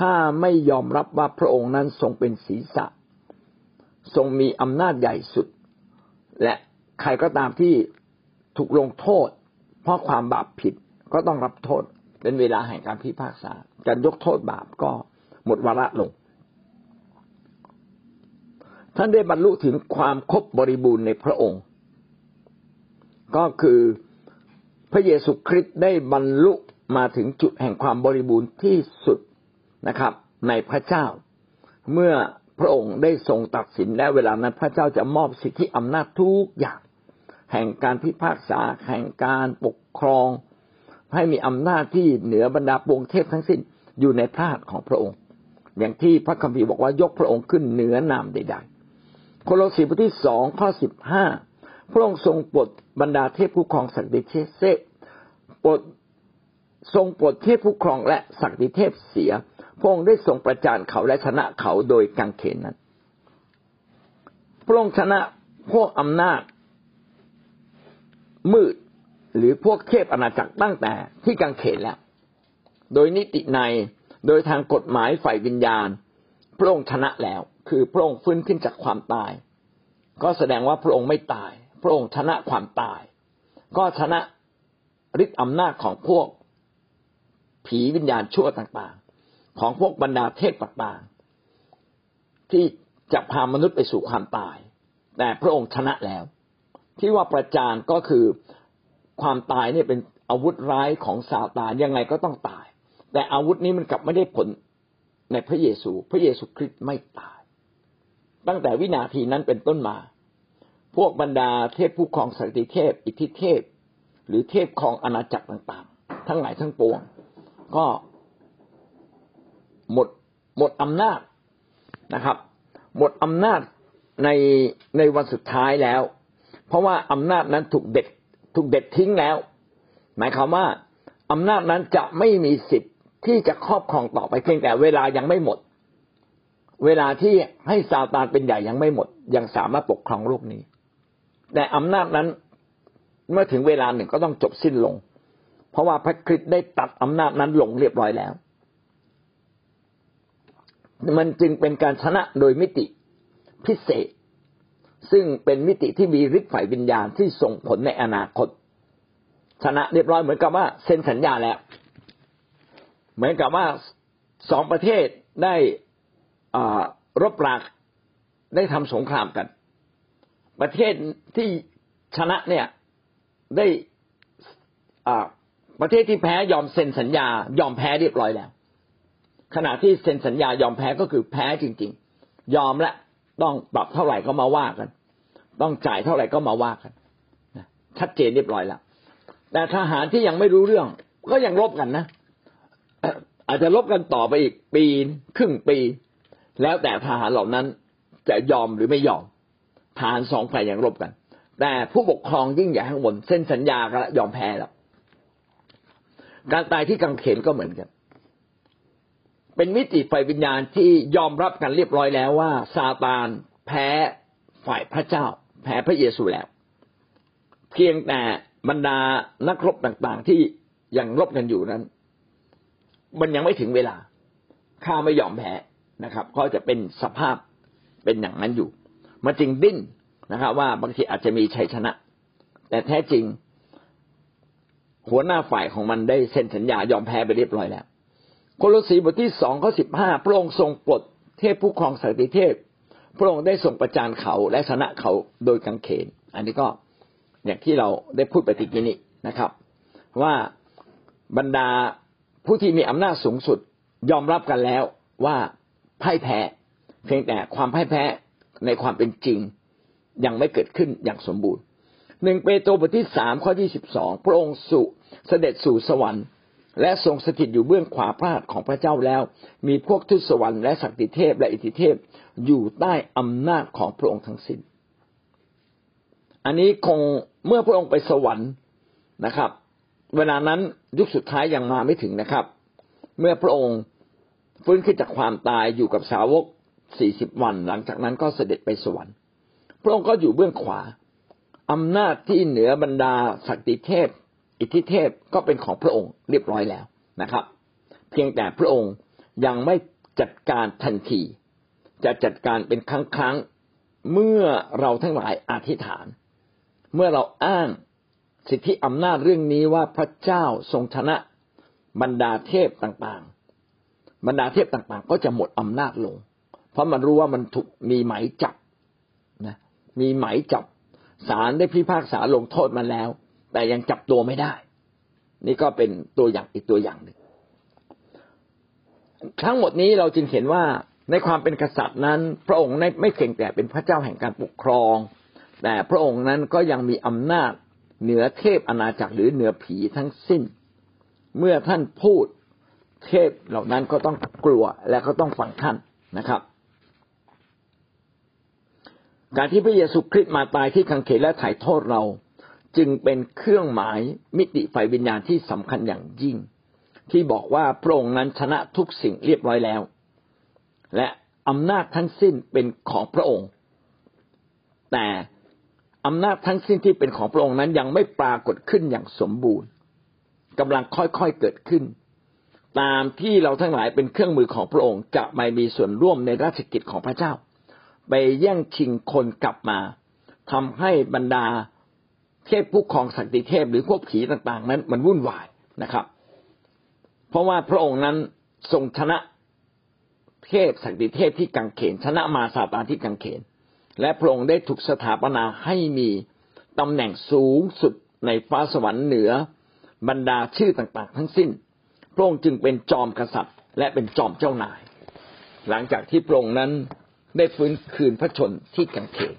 [0.00, 2.86] ถ้าไม่ยอมรับว่าพระองค์นั้นทรงเป็นศีรษะ
[4.14, 5.46] ทรงมีอำนาจใหญ่สุด
[6.42, 6.54] และ
[7.00, 7.74] ใครก็ตามที่
[8.56, 9.28] ถูกลงโทษ
[9.82, 10.74] เพราะความบาปผิด
[11.12, 11.82] ก็ต้องรับโทษ
[12.22, 13.52] เป็นเวลาแห่งการพิพากษา
[13.86, 14.90] การยกโทษบาปก็
[15.46, 16.10] หมดวาระลง
[18.96, 21.60] ท่านได้บรรลุถึงความครบบริบูรณ์ในพระองค์
[23.36, 23.80] ก็คือ
[24.92, 26.52] พระเยซูคริสต์ได้บรรลุ
[26.96, 29.18] มาถึงจุดแห่งความบริบูรณ์ที่สุด
[29.88, 30.12] นะครับ
[30.48, 31.06] ในพระเจ้า
[31.92, 32.14] เมื่อ
[32.58, 36.80] พระองค์ได้ทรงตัดสินและเวลานั้นพระเจ้าจะมอบสิทธิอำนาจทุกอย่าง
[37.52, 40.28] แห่งการพิพากษาแห่งการปกครอง
[41.14, 43.60] ให้มีอำนาจที่เหนือบรรดาปวงเทพทั้งสิ้น
[44.00, 45.16] อยู่ในพระหัตถ์ของพระองค์
[45.78, 51.24] อย่างที่พระคัมภีร์บอกว่ายกพระองค์ขึ้นเหนือนามใดๆโคโลสีบทที่สองข้อสิบห้า
[51.92, 52.68] พระองค์ทรงปลด
[53.00, 54.62] บรรดาเทพผู้ครองสัตว์เดชเซ
[55.64, 55.80] ปลด
[56.94, 59.32] ทรงปลดเทพผู้ครองและศักดิเทพเสีย
[59.80, 62.76] พระองค์ได้ทรงประจานเขาและชนะเขาโดยกังเขนนั้น
[64.66, 65.18] พระองค์ชนะ
[65.72, 66.40] พวกอำนาจ
[68.52, 68.74] มืด
[69.36, 70.92] หรือพวกเทพอาณาจักรตั้งแต่
[71.24, 71.98] ที่กังเขนแล้ว
[72.94, 73.58] โดยนิติใน
[74.26, 75.88] โดยทางกฎหมายฝ่ายวิญญาณ
[76.58, 79.32] พระองค์ชนะแล้ว คือพระองค์ฟื้นขึ้นจากความตาย
[80.22, 83.00] ก็แสดงว่าพระองค์ไม่ตาย พระองค์ชนะความตาย
[83.76, 84.20] ก็ชนะ
[85.24, 86.26] ฤทธิอำนาจของพวก
[87.66, 92.64] ผีวิญญาณชั่วต่างๆ ของพวกบรรดาเทพต่างๆ ที่
[93.12, 94.56] จะพามนุษย์ไปสู่ความตาย
[95.18, 96.22] แต่พระองค์ชนะแล้ว
[96.98, 98.24] ที่ว่าประจานก็คือ
[99.22, 99.98] ความตายเนี่ยเป็น
[100.30, 102.66] อาวุธร้ายของซาตานยังไงก็ต้องตาย
[103.12, 104.46] แต่อาวุธนี้มันกลับไม่ได้ผล
[105.32, 107.38] ในพระเยซู พระเยซูคริสต์ไม่ตาย
[108.48, 109.96] ตั้งแต่วินาทีนั้นเป็นต้นมา
[110.96, 113.60] พวกบรรดาเทพผู้ครองสันติเทพ อิทธิเทพ
[114.28, 117.00] หรือเทพครองอาณาจักรต่างๆ ทั้งหลายทั้งปวง
[117.76, 117.86] ก็
[119.92, 120.08] หมด
[120.58, 121.20] หมดอำนาจ
[122.14, 122.36] นะครับ
[122.96, 123.60] หมดอำนาจ
[124.24, 124.28] ใน
[124.96, 126.02] ในวันสุดท้ายแล้ว
[126.66, 128.06] เพราะว่าอำนาจนั้นถูกเด็ด
[128.54, 129.36] ถูกเด็ดทิ้งแล้ว
[130.18, 130.66] หมายความว่า
[131.32, 132.94] อำนาจนั้นจะไม่มีสิทธิ์
[133.26, 135.58] ที่จะครอบครองต่อไปเพียงแต่เวลายังไม่หมด
[136.84, 137.34] เวลาที่
[137.68, 140.62] ให้ซาตานเป็นใหญ่ยังไม่หมด ยังสามารถปกครองโลกนี้
[141.54, 142.26] แต่อำนาจนั้น
[143.32, 144.94] เมื่อถึงเวลาหนึ่งก็ต้องจบสิ้นลง
[145.70, 148.32] เพราะว่าพระคริสต์ได้ตัดอำนาจนั้นลงเรียบร้อยแล้ว
[151.18, 152.84] มันจึงเป็นการชนะโดยมิติ
[153.66, 154.06] พิเศษ
[155.12, 158.48] ซึ่งเป็นมิติที่มีฤทธิ์ฝ่ายวิญญาณที่ส่งผลในอนาคต
[159.64, 161.56] ชนะเรียบร้อยเหมือนกับว่าเซ็นสัญญาแล้ว
[163.16, 163.66] เหมือนกับว่า
[164.50, 165.06] สองประเทศ
[165.44, 165.54] ได้
[167.22, 167.54] รบรา
[168.56, 169.46] ได้ทำสงครามกัน
[170.60, 170.94] ประเทศ
[171.36, 171.48] ที่
[172.16, 172.66] ชนะเนี่ย
[173.56, 173.66] ได้
[175.80, 177.26] ประเทศที่แพ้ยอมเซ็นสัญญา
[177.60, 178.48] ยอมแพ้เรียบร้อยแล้ว
[179.54, 181.90] ขณะที่เซ็นสัญญายอมแพ้ก็คือแพ้จริง
[182.22, 182.92] ๆ ยอมและ
[183.42, 184.88] ต้องปรับเท่าไหร่ก็มาว่ากัน
[185.62, 186.92] ต้องจ่ายเท่าไหร่ก็มาว่ากัน
[187.98, 188.80] ชัดเจนเรียบร้อยแล้ว
[189.52, 190.86] แต่ทหารที่ยังไม่รู้เรื่อง
[191.30, 192.04] ก็ยังรบกันนะ
[193.48, 194.84] อาจจะลบกันต่อไปอีกปี
[195.36, 195.78] ครึ่งปี
[196.62, 197.66] แล้วแต่ทหารเหล่านั้น
[198.28, 199.22] จะยอมหรือไม่ยอม
[199.98, 201.10] ทหารสองฝ่ายยังรบกัน
[201.60, 204.72] แต่ผู้ปกครองยิ่งใหญ่ข้างบนเส้นสัญญากันยอมแพ้แล้ว
[206.52, 207.88] การตายที่กังเขนก็เหมือนกัน
[209.56, 213.28] เป็นมิติไฟวิญญาณที่ยอมรับกันเรียบร้อยแล้วว่าซาตาน
[213.66, 213.88] แพ้
[214.66, 215.24] ฝ่ายพระเจ้า
[215.64, 216.46] แพ้พระเยซูแล้ว
[217.72, 218.20] เพียงแต่
[218.68, 218.98] บรรดา
[219.48, 220.40] นักรบต่างๆ ที่
[220.98, 221.82] ยังรบกันอยู่นั้น
[223.20, 223.96] มันยังไม่ถึงเวลา
[224.84, 225.52] ข้าไม่ยอมแพ้
[226.04, 227.36] นะครับ ก็จะเป็นสภาพ
[228.04, 228.68] เป็นอย่างนั้นอยู่
[229.24, 229.78] มันจึงดิ้น
[230.32, 231.92] นะครับ ว่าบางทีอาจจะมีชัยชนะ
[232.68, 233.24] แต่แท้จริง
[235.10, 237.84] หัวหน้าฝ่ายของมันได้เซ็นสัญญายอมแพ้ไปเรียบร้อยแล้ว
[238.58, 241.02] โคโลสีบทที่สองข้อสิบห้าพระองค์ทรงปลด
[241.38, 242.54] เทพผู้ครองสติเทพ
[243.18, 245.12] พระองค์ได้ส่งประจานเขาและชนะเขา
[245.44, 246.66] โดยกังเขน อันนี้ก็
[247.46, 248.96] อย่างที่เราได้พูดไปติกี้นี้
[249.26, 249.50] นะครับ
[250.22, 250.34] ว่า
[251.38, 251.68] บรรดา
[252.46, 253.58] ผู้ที่มีอำนาจสูงสุด
[254.10, 254.82] ยอมรับกันแล้ว
[255.24, 255.36] ว่า
[256.02, 256.38] พ่ายแพ้
[257.06, 258.02] เพียงแต่ความพ่ายแพ้
[258.66, 259.38] ในความเป็นจริง
[260.24, 261.62] ยังไม่เกิดขึ้นอย่างสมบูรณ์
[262.24, 264.82] หนึ่งเปโตรบทที่สามข้อที่สิบสองพระองค์สุ
[265.28, 266.24] เสด็จสู่สวรรค์
[266.80, 269.22] และทรงสถิตอยู่เบื้องขวาพระหัตถ์ของพระเจ้าแล้ว
[269.68, 271.94] มีพวกทุตสวรรค์และศักดิเทพและอิทธิเทพ
[272.46, 274.58] อยู่ใต้อำนาจของพระองค์ทั้งสิ้น
[276.44, 277.00] อันนี้คง
[277.46, 278.50] เมื่อพระองค์ไปสวรรค์
[279.26, 279.50] นะครับ
[280.16, 280.60] เวลานั้น
[280.98, 282.44] ยุคสุดท้ายยังมาไม่ถึงนะครับ
[283.20, 283.78] เมื่อพระองค์
[284.64, 286.44] ฟื้นขึ้นจากความตายอยู่กับสาวก
[286.98, 289.14] สี่สิบวัน หลังจากนั้นก็เสด็จไปสวรรค์
[289.82, 290.80] พระองค์ก็อยู่เบื้องขวา
[291.70, 293.14] อำนาจที่เหนือบรรดา
[293.46, 294.08] ศักดิเทพ
[294.60, 296.84] อิทธิเทพก็เป็นของพระองค์เรียบร้อยแล้ว
[297.22, 297.44] นะครับ
[298.10, 298.92] เพียงแต่พระองค์
[299.46, 299.74] ยังไม่
[300.20, 301.22] จัดการทันที
[302.04, 303.36] จะจัดการเป็นครั้งครั้ง
[304.12, 304.42] เมื่อ
[304.80, 306.06] เราทั้งหลายอธิษฐาน
[306.94, 307.68] เมื่อเราอ้าง
[308.48, 311.16] สิทธิอำนาจเรื่องนี้ว่าพระเจ้าทรงชนะ
[312.00, 316.16] บรรดาเทพต่างๆ บรรดาเทพต่างๆ ก็จะหมดอำนาจลง
[316.72, 318.54] เพราะมันรู้ว่ามันถูกมีหมายจับ
[319.46, 319.56] นะ
[320.00, 320.64] มีหมายจับ
[321.28, 323.08] ศาลได้พิพากษาลงโทษมาแล้ว
[323.52, 324.52] แต่ยังจับตัวไม่ได้
[325.46, 327.16] นี่ก็เป็นตัวอย่างอีกตัวอย่างหนึ่ง
[329.42, 330.64] ทั้งหมดนี้เราจึงเห็นว่า
[331.10, 334.96] ในความเป็นกษัตริย์นั้น พระองค์ไม่เพียงแต่เป็นพระเจ้าแห่งการปกครอง
[335.62, 337.52] แต่พระองค์นั้นก็ยังมีอำนาจ
[338.02, 340.42] เหนือเทพอาณาจักรหรือเหนือผีทั้งสิ้น
[341.38, 342.24] เมื่อท่านพูด
[343.06, 345.76] เทพเหล่านั้นก็ต้องกลัวและก็ต้องฟังท่าน
[346.18, 346.40] นะครับ
[349.36, 352.02] การที่พระเยซูคริสต์มาตายที่คังเขนและถ่ายโทษเรา
[352.76, 353.98] จึงเป็นเครื่องหมาย
[354.38, 356.36] มิติไฟวิญญาณที่สำคัญอย่างยิ่ง
[357.10, 359.80] ที่บอกว่าพระองค์นั้นชนะทุกสิ่งเรียบร้อยแล้ว
[360.96, 361.08] และ
[361.48, 363.48] อำนาจทั้งสิ้นเป็นของพระองค์
[364.92, 365.06] แต่
[366.06, 369.68] อำนาจทั้งสิ้นที่เป็นของพระองค์นั้นยังไม่ปรากฏขึ้นอย่างสมบูรณ์
[370.58, 371.82] กำลังค่อยๆเกิดขึ้น
[372.80, 377.32] ตามที่เราทั้งหลายเป็นเครื่องมือของพระองค์จะไม่มีส่วนร่วมในราชกิจของพระเจ้า
[378.10, 379.78] ไปแย่งชิงคนกลับมา
[380.52, 381.44] ทำให้บรรดา
[382.46, 385.46] เทพผู้ครองสักติเทพหรือพวกผีต่างๆ นั้นมันวุ่นวาย
[385.82, 386.04] นะครับ
[387.30, 388.16] เพราะว่าพระองค์นั้น
[388.72, 389.18] ทรงชนะ
[390.46, 393.40] เทพสักดิเทพที่กังเขนชนะมาซาตานที่กังเขน
[394.00, 396.08] และพระองค์ได้ถูกสถาปนาให้มี
[396.80, 397.92] ตำแหน่งสูงสุด
[398.26, 399.30] ในฟ้าสวรรค์เหนือ
[400.08, 401.48] บรรดาชื่อต่างๆ ทั้งสิ้น
[402.14, 404.80] พระองค์จึงเป็นจอมกษัตริย์ และเป็นจอมเจ้านาย
[405.68, 406.70] หลังจากที่พระองค์นั้น
[407.36, 409.34] ได้ฟื้นคืนพระชนที่กังเขน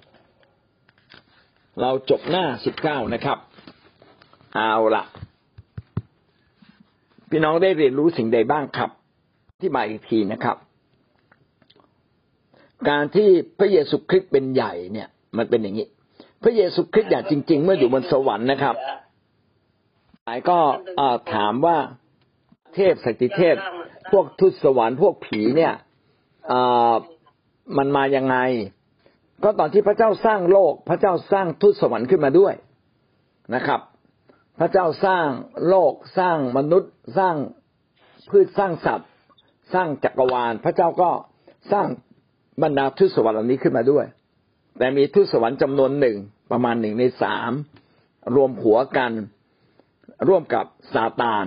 [1.82, 3.38] เราจบหน้าสิบเก้านะครับ
[4.56, 5.04] เอาละ
[7.30, 8.90] พี่น้องได้เรียนรู้สิ่งใดบ้างครับ
[9.60, 10.58] ที่มาอีกทีนะครับ
[12.90, 15.88] การที่พระเยซูคริสต์เป็นใหญ่เนี่ย มันเป็นอย่างนี้
[16.44, 18.76] พระเยซูคริสต์ใหญ่จริง ๆ เมื่ออยู่บนสวรรค์นะครับ
[20.26, 20.60] หลายก็
[21.34, 21.78] ถามว่า
[22.76, 23.56] เทพสกิเทพ
[24.12, 25.74] พวกทุตสวรรค์พวกผีเนี่ย
[27.78, 28.38] มันมายังไง
[29.44, 32.54] ก็ตอนที่พระเจ้าสร้างโลก พระเจ้าสร้างทุตสวรรค์ขึ้นมาด้วย
[33.56, 33.82] นะครับ
[34.60, 35.28] พระเจ้าสร้าง
[35.68, 37.36] โลกสร้างมนุษย์สร้าง
[38.30, 39.10] พืชสร้างสัตว์
[39.74, 41.10] สร้างจักรวาล พระเจ้าก็
[41.72, 41.88] สร้าง
[42.64, 44.06] บรรดาทุตสวรรค์เหล่านี้ขึ้นมาด้วย
[44.78, 46.18] แต่มีทุตสวรรค์จำนวนหนึ่ง
[46.52, 47.52] ประมาณหนึ่งในสาม
[48.36, 49.12] รวมหัวกัน
[50.28, 51.46] ร่วมกับซาตาน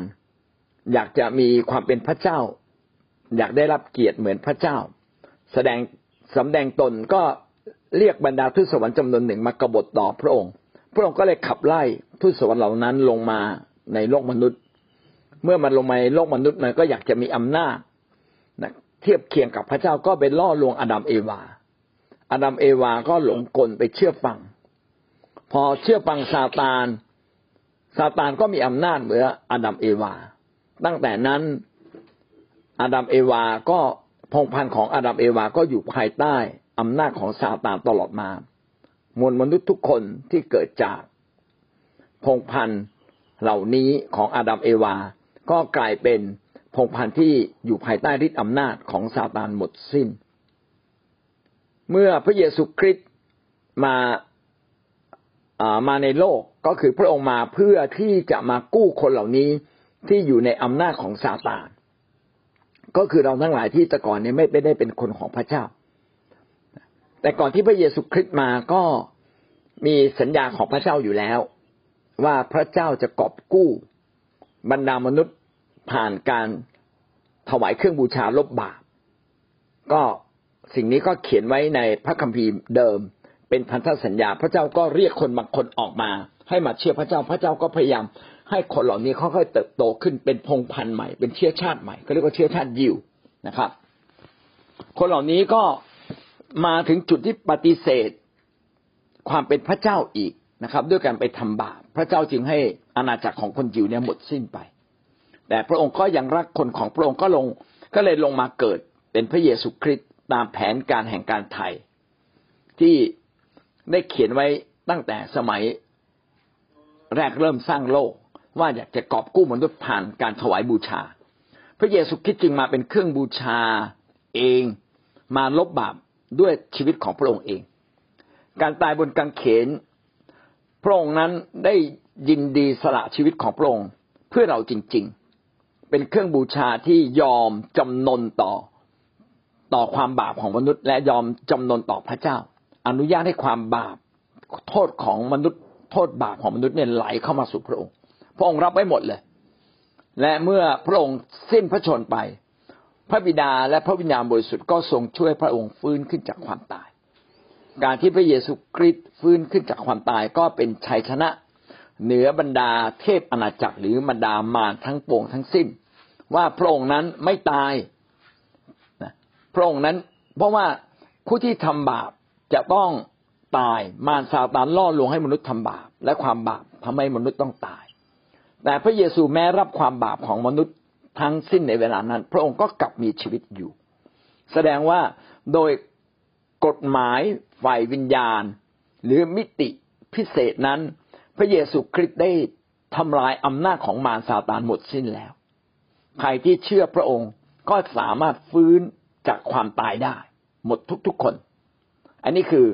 [0.92, 2.38] อยากจะมีความเป็นพระเจ้า
[3.36, 4.76] อยากได้รับเกียรติเหมือนพระเจ้า
[5.52, 5.78] แสดง
[6.36, 7.22] สำแดงตนก็
[7.98, 10.52] เรียกบรรดาทูตสวรรค์จำนวนหนึ่งมากบฏต่อพระองค์
[10.94, 11.82] พระองค์ก็เลยขับไล่
[12.20, 13.40] ทูตสวรรค์เหล่านั้นลงมา
[13.94, 14.60] ในโลกมนุษย์
[15.44, 17.76] เมื่อมันลงมาในโลกมนุษย์มันก็อยากจะมีอำนาจ
[18.62, 21.40] นะเทียบเคียงกับพระเจ้าก็ไปล่อลวงอดัมเอวา
[22.32, 24.38] อดัมเอวาก็หลงกลไปเชื่อฟัง
[25.52, 26.86] พอเชื่อฟังซาตาน
[27.96, 30.12] ซาตานก็มีอำนาจเหมือนอาดัมเอวา
[30.84, 31.42] ตั้งแต่นั้น
[32.80, 33.80] อาดัมเอวาก็
[34.32, 36.36] พงพันธ์ของอาดัมเอวาก็อยู่ภายใต้
[36.80, 38.30] อำนาจของซาตานตลอดมา
[39.18, 41.00] มวลมนุษย์ทุกคนที่เกิดจาก
[42.24, 42.82] พงพันธ์
[43.42, 44.94] เหล่านี้ของอาดัมเอวา
[45.50, 46.20] ก็กลายเป็น
[46.74, 47.32] พงพันธ์ที่
[47.66, 50.08] อยู่ภายใต้ฤทธิอำนาจของซาตานหมดสิ้น
[51.90, 53.06] เมื่อพระเยซูคริสต์
[53.84, 53.96] มา
[55.88, 59.50] มาในโลกก็คือพระองค์มาเพื่อที่จะมากู้คนเหล่านี้
[60.08, 61.66] ที่อยู่ในอำนาจของซาตาน
[62.96, 65.62] ก็คือเราทั้งหลายที่แต่ก่อนเนี้ไม่ได้เป็นคนของพระเจ้า
[67.22, 68.82] แต่ก่อนที่พระเยซูคริสต์มาก็
[69.86, 71.38] มีสัญญาของพระเจ้าอยู่แล้ว
[72.24, 73.68] ว่าพระเจ้าจะกอบกู้
[74.70, 75.36] บรรดามนุษย์
[75.90, 76.48] ผ่านการ
[77.50, 78.80] ถวายเครื่องบูชาลบบาป
[79.92, 80.02] ก็
[80.74, 82.98] สิ่งนี้ก็เขียนไว้ในพระคัมภีร์เดิม
[83.48, 86.10] เป็นพันธสัญญา พระเจ้าก็เรียกคนบางคนออกมา
[86.48, 88.04] ให้มาเชื่อพระเจ้า พระเจ้าก็พยายาม
[88.54, 92.94] ให้คนเหล่านี้ค่อยๆเติบโตขึ้นเป็นพงพันธุ์ใหม่เป็นเชื้อชาติใหม่ก็เรียกว่าเชื้อชาติยิว
[93.46, 93.70] นะครับ
[94.98, 95.62] คนเหล่านี้ก็
[96.66, 98.10] มาถึงจุดที่ปฏิเสธ
[99.30, 100.32] ความเป็นพระเจ้าอีก
[100.64, 102.58] นะครับ ด้วยการไปทำบาปพระเจ้าจึงให้
[102.96, 104.58] อาณาจักรของคนยิวเนี่ยหมดสิ้นไป
[105.48, 107.46] แต่พระองค์ก็ยังรักคนของพระองค์ก็ลง
[107.94, 108.78] ก็เลยลงมาเกิด
[109.12, 111.68] เป็นพระเยซูคริสต์ตามแผนการแห่งการไถ่
[112.80, 112.94] ที่
[113.90, 114.46] ได้เขียนไว้
[114.90, 115.62] ตั้งแต่สมัย
[117.16, 118.12] แรกเริ่มสร้างโลก
[118.58, 121.00] ว่าอยากจะกอบกู้มนุษย์ผ่านการถวายบูชา
[121.78, 123.58] พระเยซูคริสต์จึงมาเป็นเครื่องบูชา
[124.36, 124.62] เอง
[125.36, 125.94] มาลบบาป
[126.40, 127.60] ด้วยชีวิตของพระองค์เอง
[128.60, 129.68] การตายบนกางเขน
[130.84, 131.30] พระองค์นั้น
[131.64, 131.74] ได้
[132.28, 133.88] ยินดีสละชีวิตของพระองค์
[134.30, 135.04] เพื่อเราจริง
[135.46, 138.52] ๆ เป็นเครื่องบูชาที่ยอมจำนนต่อ
[139.74, 142.36] ต่อความบาปของมนุษย์ และยอมจำนนต่อพระเจ้า
[142.88, 143.96] อนุญาตให้ความบาป
[144.68, 145.60] โทษของมนุษย์
[145.92, 147.92] โทษบาปของมนุษย์เนี่ยไหลเข้ามาสู่พระองค์
[148.36, 149.20] พระองค์รับไว้หมดเลย
[150.20, 151.18] และเมื่อพระองค์
[151.52, 152.16] สิ้นพระชนไป
[153.10, 156.88] พระบิดาและพระวิญญาณบริสุทธิ์ก็ทรงช่วยพระองค์ฟื้นขึ้นจากความตาย
[157.84, 161.28] การที่พระเยซูคริสต์ฟื้นขึ้นจากความตายก็เป็นชัยชนะ
[162.04, 162.70] เหนือบรรดา
[163.00, 165.66] เทพอาณาจักรหรือบรรดามารทั้งปวงทั้งสิ้น
[166.34, 167.72] ว่าพระองค์นั้นไม่ตาย
[169.54, 169.96] พระองค์นั้น
[170.36, 170.66] เพราะว่า
[171.26, 172.10] ผู้ที่ทำบาป
[172.54, 172.90] จะต้อง
[173.58, 177.83] ตายมารซาตานล่อลวงให้มนุษย์ทำบาป และความบาปทำให้มนุษย์ต้องตาย
[178.64, 180.76] แต่พระเยซูแม้รับความบาปของมนุษย์
[181.20, 183.70] ทั้งสิ้นในเวลานั้น พระองค์ก็กลับมีชีวิตอยู่
[184.52, 185.00] แสดงว่า
[185.54, 185.70] โดย
[186.66, 187.20] กฎหมาย
[187.62, 188.42] ฝ่ายวิญญาณ
[189.04, 189.68] หรือมิติ
[190.14, 190.80] พิเศษนั้น
[191.36, 192.30] พระเยซูคริสต์ได้
[192.96, 195.32] ทำลายอำนาจของมารซาตานหมดสิ้นแล้ว
[196.20, 197.30] ใครที่เชื่อพระองค์
[197.70, 198.80] ก็สามารถฟื้น
[199.28, 200.16] จากความตายได้
[200.66, 201.34] หมดทุกๆคน
[202.24, 202.66] อันนี้คือ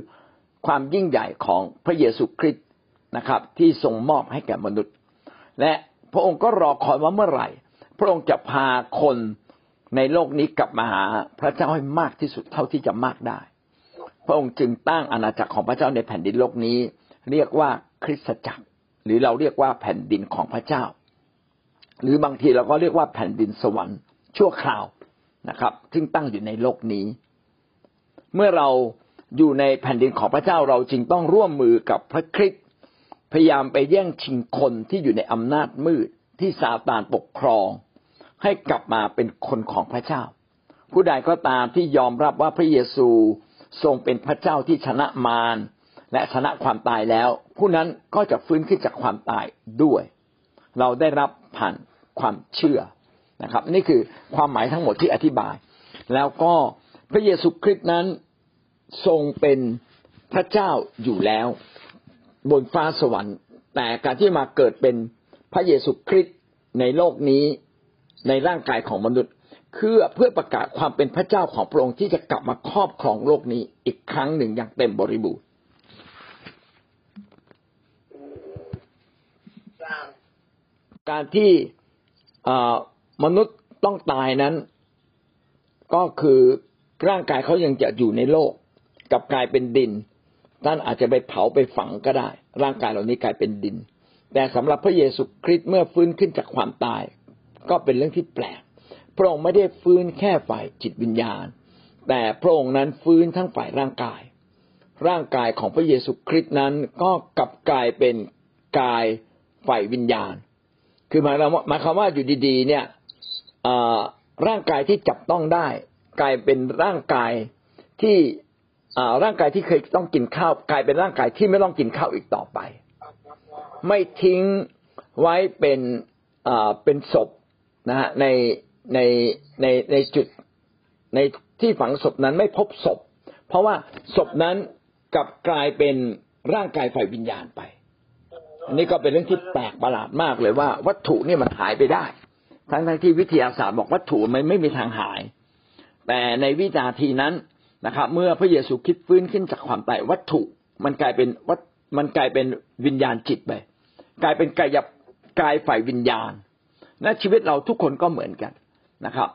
[0.67, 2.65] ความยิ่งใหญ่ของพระเยซูคริสต์
[3.17, 4.95] นะครับ ที่ทรงมอบให้แก่มนุษย์
[5.61, 5.73] และ
[6.13, 7.49] พระองค์ก็รอคอยว่าเมื่อไหร่
[7.99, 8.67] พระองค์จะพา
[9.01, 9.17] คน
[9.97, 11.03] ในโลกนี้กลับมาหา
[11.41, 13.41] พระเจ้าให้มากที่สุดเท่าที่จะมากได้
[14.27, 16.79] พระองค์จึงตั้งอาณาจักรของพระเจ้าในแผ่นดินโลกนี้
[17.31, 17.71] เรียกว่า
[18.05, 18.65] คริสตจักร
[19.05, 20.83] หรือเราเรียกว่าแผ่นดินของพระเจ้า
[22.03, 23.99] หรือบางทีเราก็เรียกว่าแผ่นดินสวรรค์
[24.37, 24.85] ชั่วคราว
[25.49, 27.07] นะครับ ซึ่งตั้งอยู่ในโลกนี้
[28.35, 28.69] เมื่อเรา
[29.37, 32.65] อยู่ในแผ่นดินของพระเจ้าเราจึงต้องร่วมมือกับพระคริสต์
[33.33, 36.09] พยายามไปแย่งชิงคนที่อยู่ในอำนาจมืด
[36.41, 37.69] ที่ซาตานปกครอง
[38.43, 40.23] ให้กลับมาเป็นคนของพระเจ้า
[40.93, 43.09] ผู้ใดก็ตามที่ยอมรับว่าพระเยซู
[43.83, 45.57] ทรงเป็นพระเจ้าที่ชนะมาร
[46.13, 49.45] และชนะความตายแล้ว ผู้นั้นก็จะฟื้นขึ้นจากความตาย
[49.83, 50.03] ด้วย
[50.79, 51.75] เราได้รับผ่าน
[52.21, 52.81] ความเชื่อ
[53.43, 54.01] นะครับ นี่คือ
[54.37, 55.55] ความหมายทั้งหมดที่อธิบาย
[56.15, 56.55] แล้วก็
[57.13, 58.07] พระเยซูคริสต์นั้น
[59.07, 59.59] ทรงเป็น
[60.33, 60.71] พระเจ้า
[61.03, 61.47] อยู่แล้ว
[62.51, 63.37] บนฟ้าสวรรค์
[63.75, 64.97] แต่การที่มาเกิดเป็น
[65.53, 66.37] พระเยซูคริสต์
[66.81, 67.45] ในโลกนี้
[68.29, 69.33] ในร่างกายของมนุษย์
[69.75, 75.43] เพื่อเพื่อประกาศความเป็นพระเจ้าของพระองค์ที่จะกลับมาครอบครองโลกนี้อีกครั้งหนึ่งอย่างเต็มบริบูรณ์
[81.11, 81.51] การที่
[83.25, 84.55] มนุษย์ต้องตายนั้น
[85.95, 86.41] ก็คือ
[87.09, 88.53] ร่างกายเขายังจะอยู่ในโลก
[89.13, 89.91] กับกลายเป็นดิน
[90.65, 92.29] ท่านอาจจะไปเผาไปฝังก็ได้
[92.63, 93.77] ร่างกายเหล่านี้กลายเป็นดิน
[94.35, 97.03] แต่สำหรับพระเยซูคริสต์เมื่อฟื้นขึ้นจากความตาย
[97.71, 98.61] ก็เป็นเรื่องที่แปลก
[99.17, 101.45] พระองค์ไม่ได้ฟื้นแค่ฝ่ายจิตวิญญาณ
[102.09, 104.21] แต่พระองค์นั้นฟื้นทั้งฝ่ายร่างกาย
[105.09, 108.17] ร่างกายของพระเยซูคริสต์นั้นก็กลับกลายเป็น
[108.81, 109.05] กาย
[109.69, 110.35] ฝ่ายวิญญาณ
[111.11, 111.37] คือหมาย
[111.69, 112.85] หมายความว่าอยู่ดีๆ เนี่ย
[114.49, 115.69] ร่างกายที่จับต้องได้
[116.21, 117.33] กลายเป็นร่างกาย
[118.03, 118.17] ที่
[119.25, 122.59] ร่างกายที่เคยต้องกินข้าวกลายเป็นร่างกายที่ไม่ต้องกินข้าวอีกต่อไป
[123.89, 124.43] ไม่ทิ้ง
[125.21, 125.81] ไว้เป็น
[126.85, 127.29] เป็นศพ
[127.89, 128.27] นะฮะใน
[128.95, 128.99] ใน
[129.63, 130.27] ในในจุด
[131.15, 131.19] ใน
[131.61, 132.99] ที่ฝังศพนั้นไม่พบศพ
[133.49, 133.75] เพราะว่า
[134.17, 134.57] ศพนั้น
[135.15, 135.97] กลับกลายเป็น
[136.55, 137.61] ร่างกายฝ่ายวิญญาณไป
[138.67, 142.05] อันนี้ก็เป็นเรื่องที่แปลกประหลาดมากเลยว่า วัตถุนี่มันหายไปได้
[142.71, 145.21] ทั้งทั้งที่วิทยาศาสตร์บอกวัตถุมันไม่มีทางหาย
[146.09, 147.33] แต่ในวินาทีนั้น
[147.87, 150.41] นะครับ เมื่อพระเยซูคิดฟื้นขึ้นจากความตายวัตถุ
[150.85, 151.61] มันกลายเป็นวัต
[151.97, 152.47] มันกลายเป็น
[152.87, 153.53] วิญญาณจิตไป
[154.23, 154.77] กลายเป็นกาย
[155.41, 156.33] กายฝ่ายวิญญาณ
[157.03, 158.53] และชีวิตเราทุกคนก็เหมือนกัน
[159.07, 159.29] นะครับ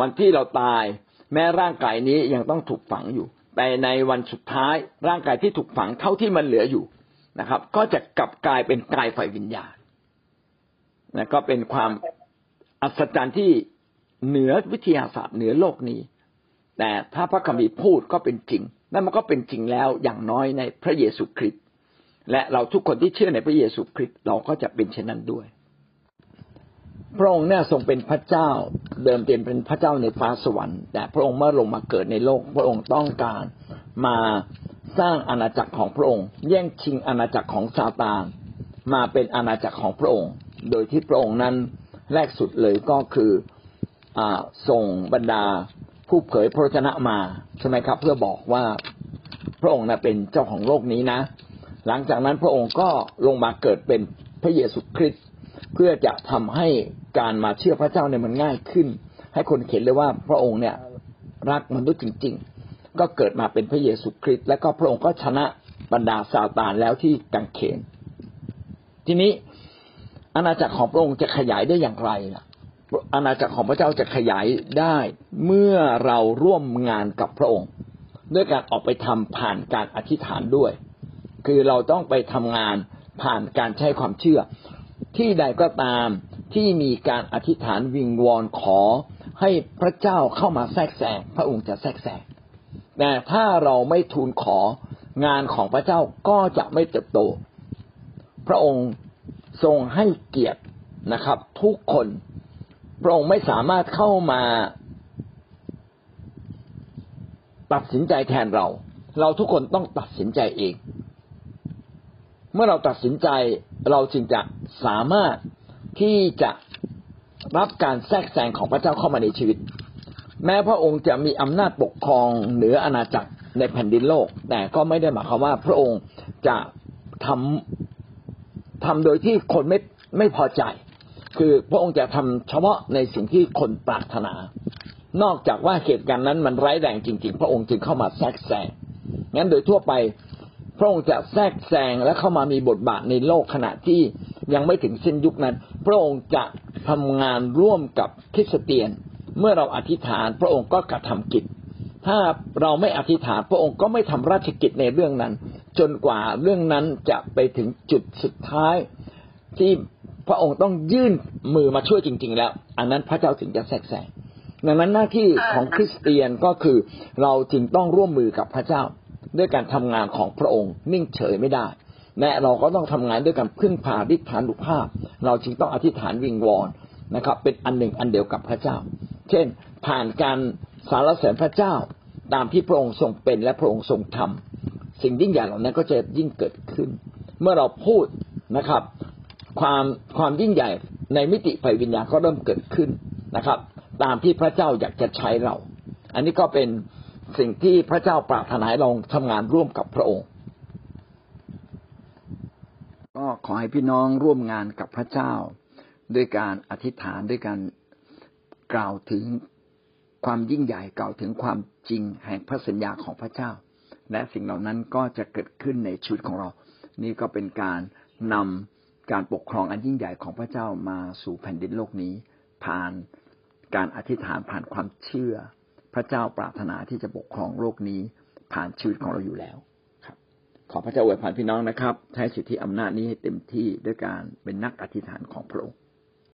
[0.00, 0.84] วันที่เราตาย
[1.32, 4.74] แม้ร่างกายนี้ยังต้องถูกฝังอยู่ แต่ในวันสุดท้าย
[5.08, 6.84] ร่างกายที่ถูกฝังเท่าที่มันเหลืออยู่
[7.40, 9.74] นะครับ ก็จะกลับกลายเป็นกายฝ่ายวิญญาณ
[11.16, 11.90] นะก็เป็นความ
[12.82, 13.50] อัศจรรย์ที่
[14.28, 16.00] เหนือวิทยาศาสตร์เหนือโลกนี้
[16.78, 18.62] แต่ถ้าพระคัมภีร์พูดก็เป็นจริง
[18.92, 21.62] นั่นมันก็เป็นจริงแล้วอย่างน้อยในพระเยซูคริสต์
[22.30, 25.46] และเราทุกคนที่เชื่อในพระเยซูคริสต์เราก็จะเป็นเช่นนั้นด้วย
[27.18, 28.48] พระองค์เนี่ยทรงเป็นพระเจ้า
[29.04, 33.44] เดิมเต็มเป็นพระเจ้าในฟ้าสวรรค์ แต่พระองค์เมื่อลงมาเกิดในโลก พระองค์ต้องการ
[34.06, 34.16] มา
[34.98, 38.22] สร้างอาณาจักรของพระองค์ แย่งชิงอาณาจักรของซาตาน
[38.94, 40.32] มาเป็นอาณาจักรของพระองค์
[40.70, 41.54] โดยที่พระองค์นั้น
[42.14, 43.32] แรกสุดเลยก็คือ
[44.18, 44.20] อ
[44.68, 45.44] ส่งบรรดา
[46.08, 47.18] ผู้เผยพระชนะมา
[47.58, 48.64] ใช่ไหมครับ เพื่อบอกว่า
[49.62, 51.20] พระองค์นะเป็นเจ้าของโลกนี้นะ
[51.86, 52.88] หลังจากนั้นพระองค์ก็
[53.26, 54.00] ลงมาเกิดเป็น
[54.42, 55.24] พระเยซูคริสต์
[55.74, 56.68] เพื่อจะทำให้
[57.18, 58.86] การมาเชื่อพระเจ้าเนี่ยมันง่ายขึ้น
[59.34, 60.76] ให้คนเห็นเลยว่าพระองค์เนี่ย
[61.50, 62.34] รักมนุษย์จริง
[62.66, 65.44] ๆ ก็เกิดมาเป็นพระเยซูคริสต์และก็พระองค์ก็ชนะ
[65.92, 67.78] บรรดาซาตานแล้วที่กังเขน
[69.06, 69.30] ทีนี้
[70.34, 72.44] อาณาจักรของพระองค์จะขยายได้อย่างไรล่ะ
[73.14, 74.46] อาณาจักรของพระเจ้าจะขยาย
[74.78, 74.98] ได้
[75.44, 77.68] เมื่อเราร่วมงานกับพระองค์
[78.34, 80.72] ด้วยการออกไปทำผ่านการอธิษฐานด้วย
[81.46, 82.76] คือเราต้องไปทำงาน
[83.22, 84.40] ผ่านการใช้ความเชื่อ
[85.16, 86.06] ที่ใดก็ตาม
[86.54, 88.80] ที่มีการอธิษฐานวิงวอนขอ
[89.40, 92.20] ให้พระเจ้าเข้ามาแทรกแซงพระองค์จะแทรกแซง
[92.98, 94.58] แต่ถ้าเราไม่ทูลขอ
[95.24, 97.20] งานของพระเจ้าก็จะไม่เติบโต
[98.48, 98.86] พระองค์
[99.64, 100.60] ทรงให้เกียรติ
[101.12, 102.06] นะครับ ทุกคน
[103.02, 104.42] พระองค์ไม่สามารถเข้ามา
[107.72, 108.66] ตัดสินใจแทนเรา
[109.20, 110.74] เราทุกคนต้องตัดสินใจเอง
[112.54, 113.28] เมื่อเราตัดสินใจ
[113.90, 114.40] เราจึงจะ
[114.84, 115.34] สามารถ
[116.00, 116.50] ที่จะ
[117.58, 119.56] รับการแทรกแซงของพระเจ้าเข้ามาในชีวิต
[120.44, 125.98] แม้พระองค์จะมีอำนาจปกครองเหนืออาณาจักรในแผ่นดินโลก แต่ก็ไม่ได้หมายความว่า พระองค์
[126.48, 126.56] จะ
[127.26, 129.78] ทำทำโดยที่คนไม่
[130.18, 130.62] ไม่พอใจ
[131.38, 134.34] คือพระองค์จะทำเฉพาะในสิ่งที่คนปรารถนา
[135.22, 138.68] นอกจากว่าเหตุการณ์นั้นมันร้ายแรงจริง ๆ พระองค์จึงเข้ามาแทรกแซง
[139.36, 139.92] งั้นโดยทั่วไป
[140.78, 144.00] พระองค์จะแทรกแซงและเข้ามามีบทบาทในโลกขณะที่
[144.54, 145.54] ยังไม่ถึงสิ้นยุคนั้น
[145.86, 146.44] พระองค์จะ
[146.88, 148.90] ทำงานร่วมกับคริสเตียน
[149.38, 151.44] เมื่อเราอธิษฐาน พระองค์ก็กระทำกิจ
[152.06, 152.18] ถ้า
[152.62, 155.32] เราไม่อธิษฐาน พระองค์ก็ไม่ทำราชกิจในเรื่องนั้น
[155.78, 158.76] จนกว่าเรื่องนั้นจะไปถึงจุดสุดท้าย
[159.58, 159.72] ที่
[160.28, 161.12] พระองค์ต้องยื่น
[161.54, 164.06] มือมาช่วยจริง ๆ แล้ว อันนั้นพระเจ้าถึงจะแทรกแซง
[164.66, 166.78] ดังนั้นหน้าที่ของคริสเตียนก็คือ
[167.22, 168.82] เราจึงต้องร่วมมือกับพระเจ้า
[169.38, 171.66] ด้วยการทำงานของพระองค์นิ่งเฉยไม่ได้
[172.20, 174.86] และเราก็ต้องทำงานด้วยการพึ่งพาดิฐานุภาพ
[175.24, 176.68] เราจึงต้องอธิษฐานวิงวอน
[177.16, 178.76] นะครับ เป็นอันหนึ่งอันเดียวกับพระเจ้า
[179.30, 179.46] เช่น
[179.86, 180.38] ผ่านการ
[180.90, 181.74] สารเสริญพระเจ้า
[182.34, 186.88] ตามที่พระองค์ทรงเป็นและพระองค์ทรงทำสิ่งยิ่งใหญ่เหล่านั้นก็จะยิ่งเกิดขึ้น
[187.40, 188.04] เมื่อเราพูด
[188.56, 188.82] นะครับ
[189.60, 189.84] ความ
[190.18, 190.70] ความยิ่งใหญ่
[191.14, 192.88] ในมิติไฟวิญญาณก็เริ่มเกิดขึ้น
[193.36, 193.58] นะครับ
[194.02, 195.54] ตามที่พระเจ้าอยากจะใช้เรา
[196.14, 196.68] อันนี้ก็เป็น
[197.38, 200.26] สิ่งที่พระเจ้าปรารถนาให้เราทำงานร่วมกับพระองค์
[203.18, 205.32] ก็ขอให้พี่น้องร่วมงานกับพระเจ้า
[206.14, 207.58] ด้วยการอธิษฐานด้วยการ
[208.74, 209.24] กล่าวถึง
[210.26, 213.50] ความยิ่งใหญ่กล่าวถึงความจริงแห่งพระสัญญาของพระเจ้า
[214.12, 216.48] และสิ่งเหล่านั้นก็จะเกิดขึ้นในชีวิตของเรา
[217.02, 217.80] นี่ก็เป็นการ
[218.32, 218.77] นำ
[219.12, 222.14] การปกครองอันยิ่งใหญ่ของพระเจ้ามาสู่แผ่นดินโลกนี้
[222.64, 222.92] ผ่าน
[223.74, 225.34] การอธิษฐานผ่านความเชื่อ
[225.94, 228.00] พระเจ้าปรารถนาที่จะปกครองโลกนี้
[228.52, 229.56] ผ่านชีวิตของเราอยู่แล้ว
[230.06, 230.16] ครับ
[230.70, 235.78] ขอพระเจ้าอวยพรพี่น้องนะครับ ใช้สิทธิอำนาจนี้ให้เต็มที่ด้วยการเป็นนักอธิษฐานของพระองค์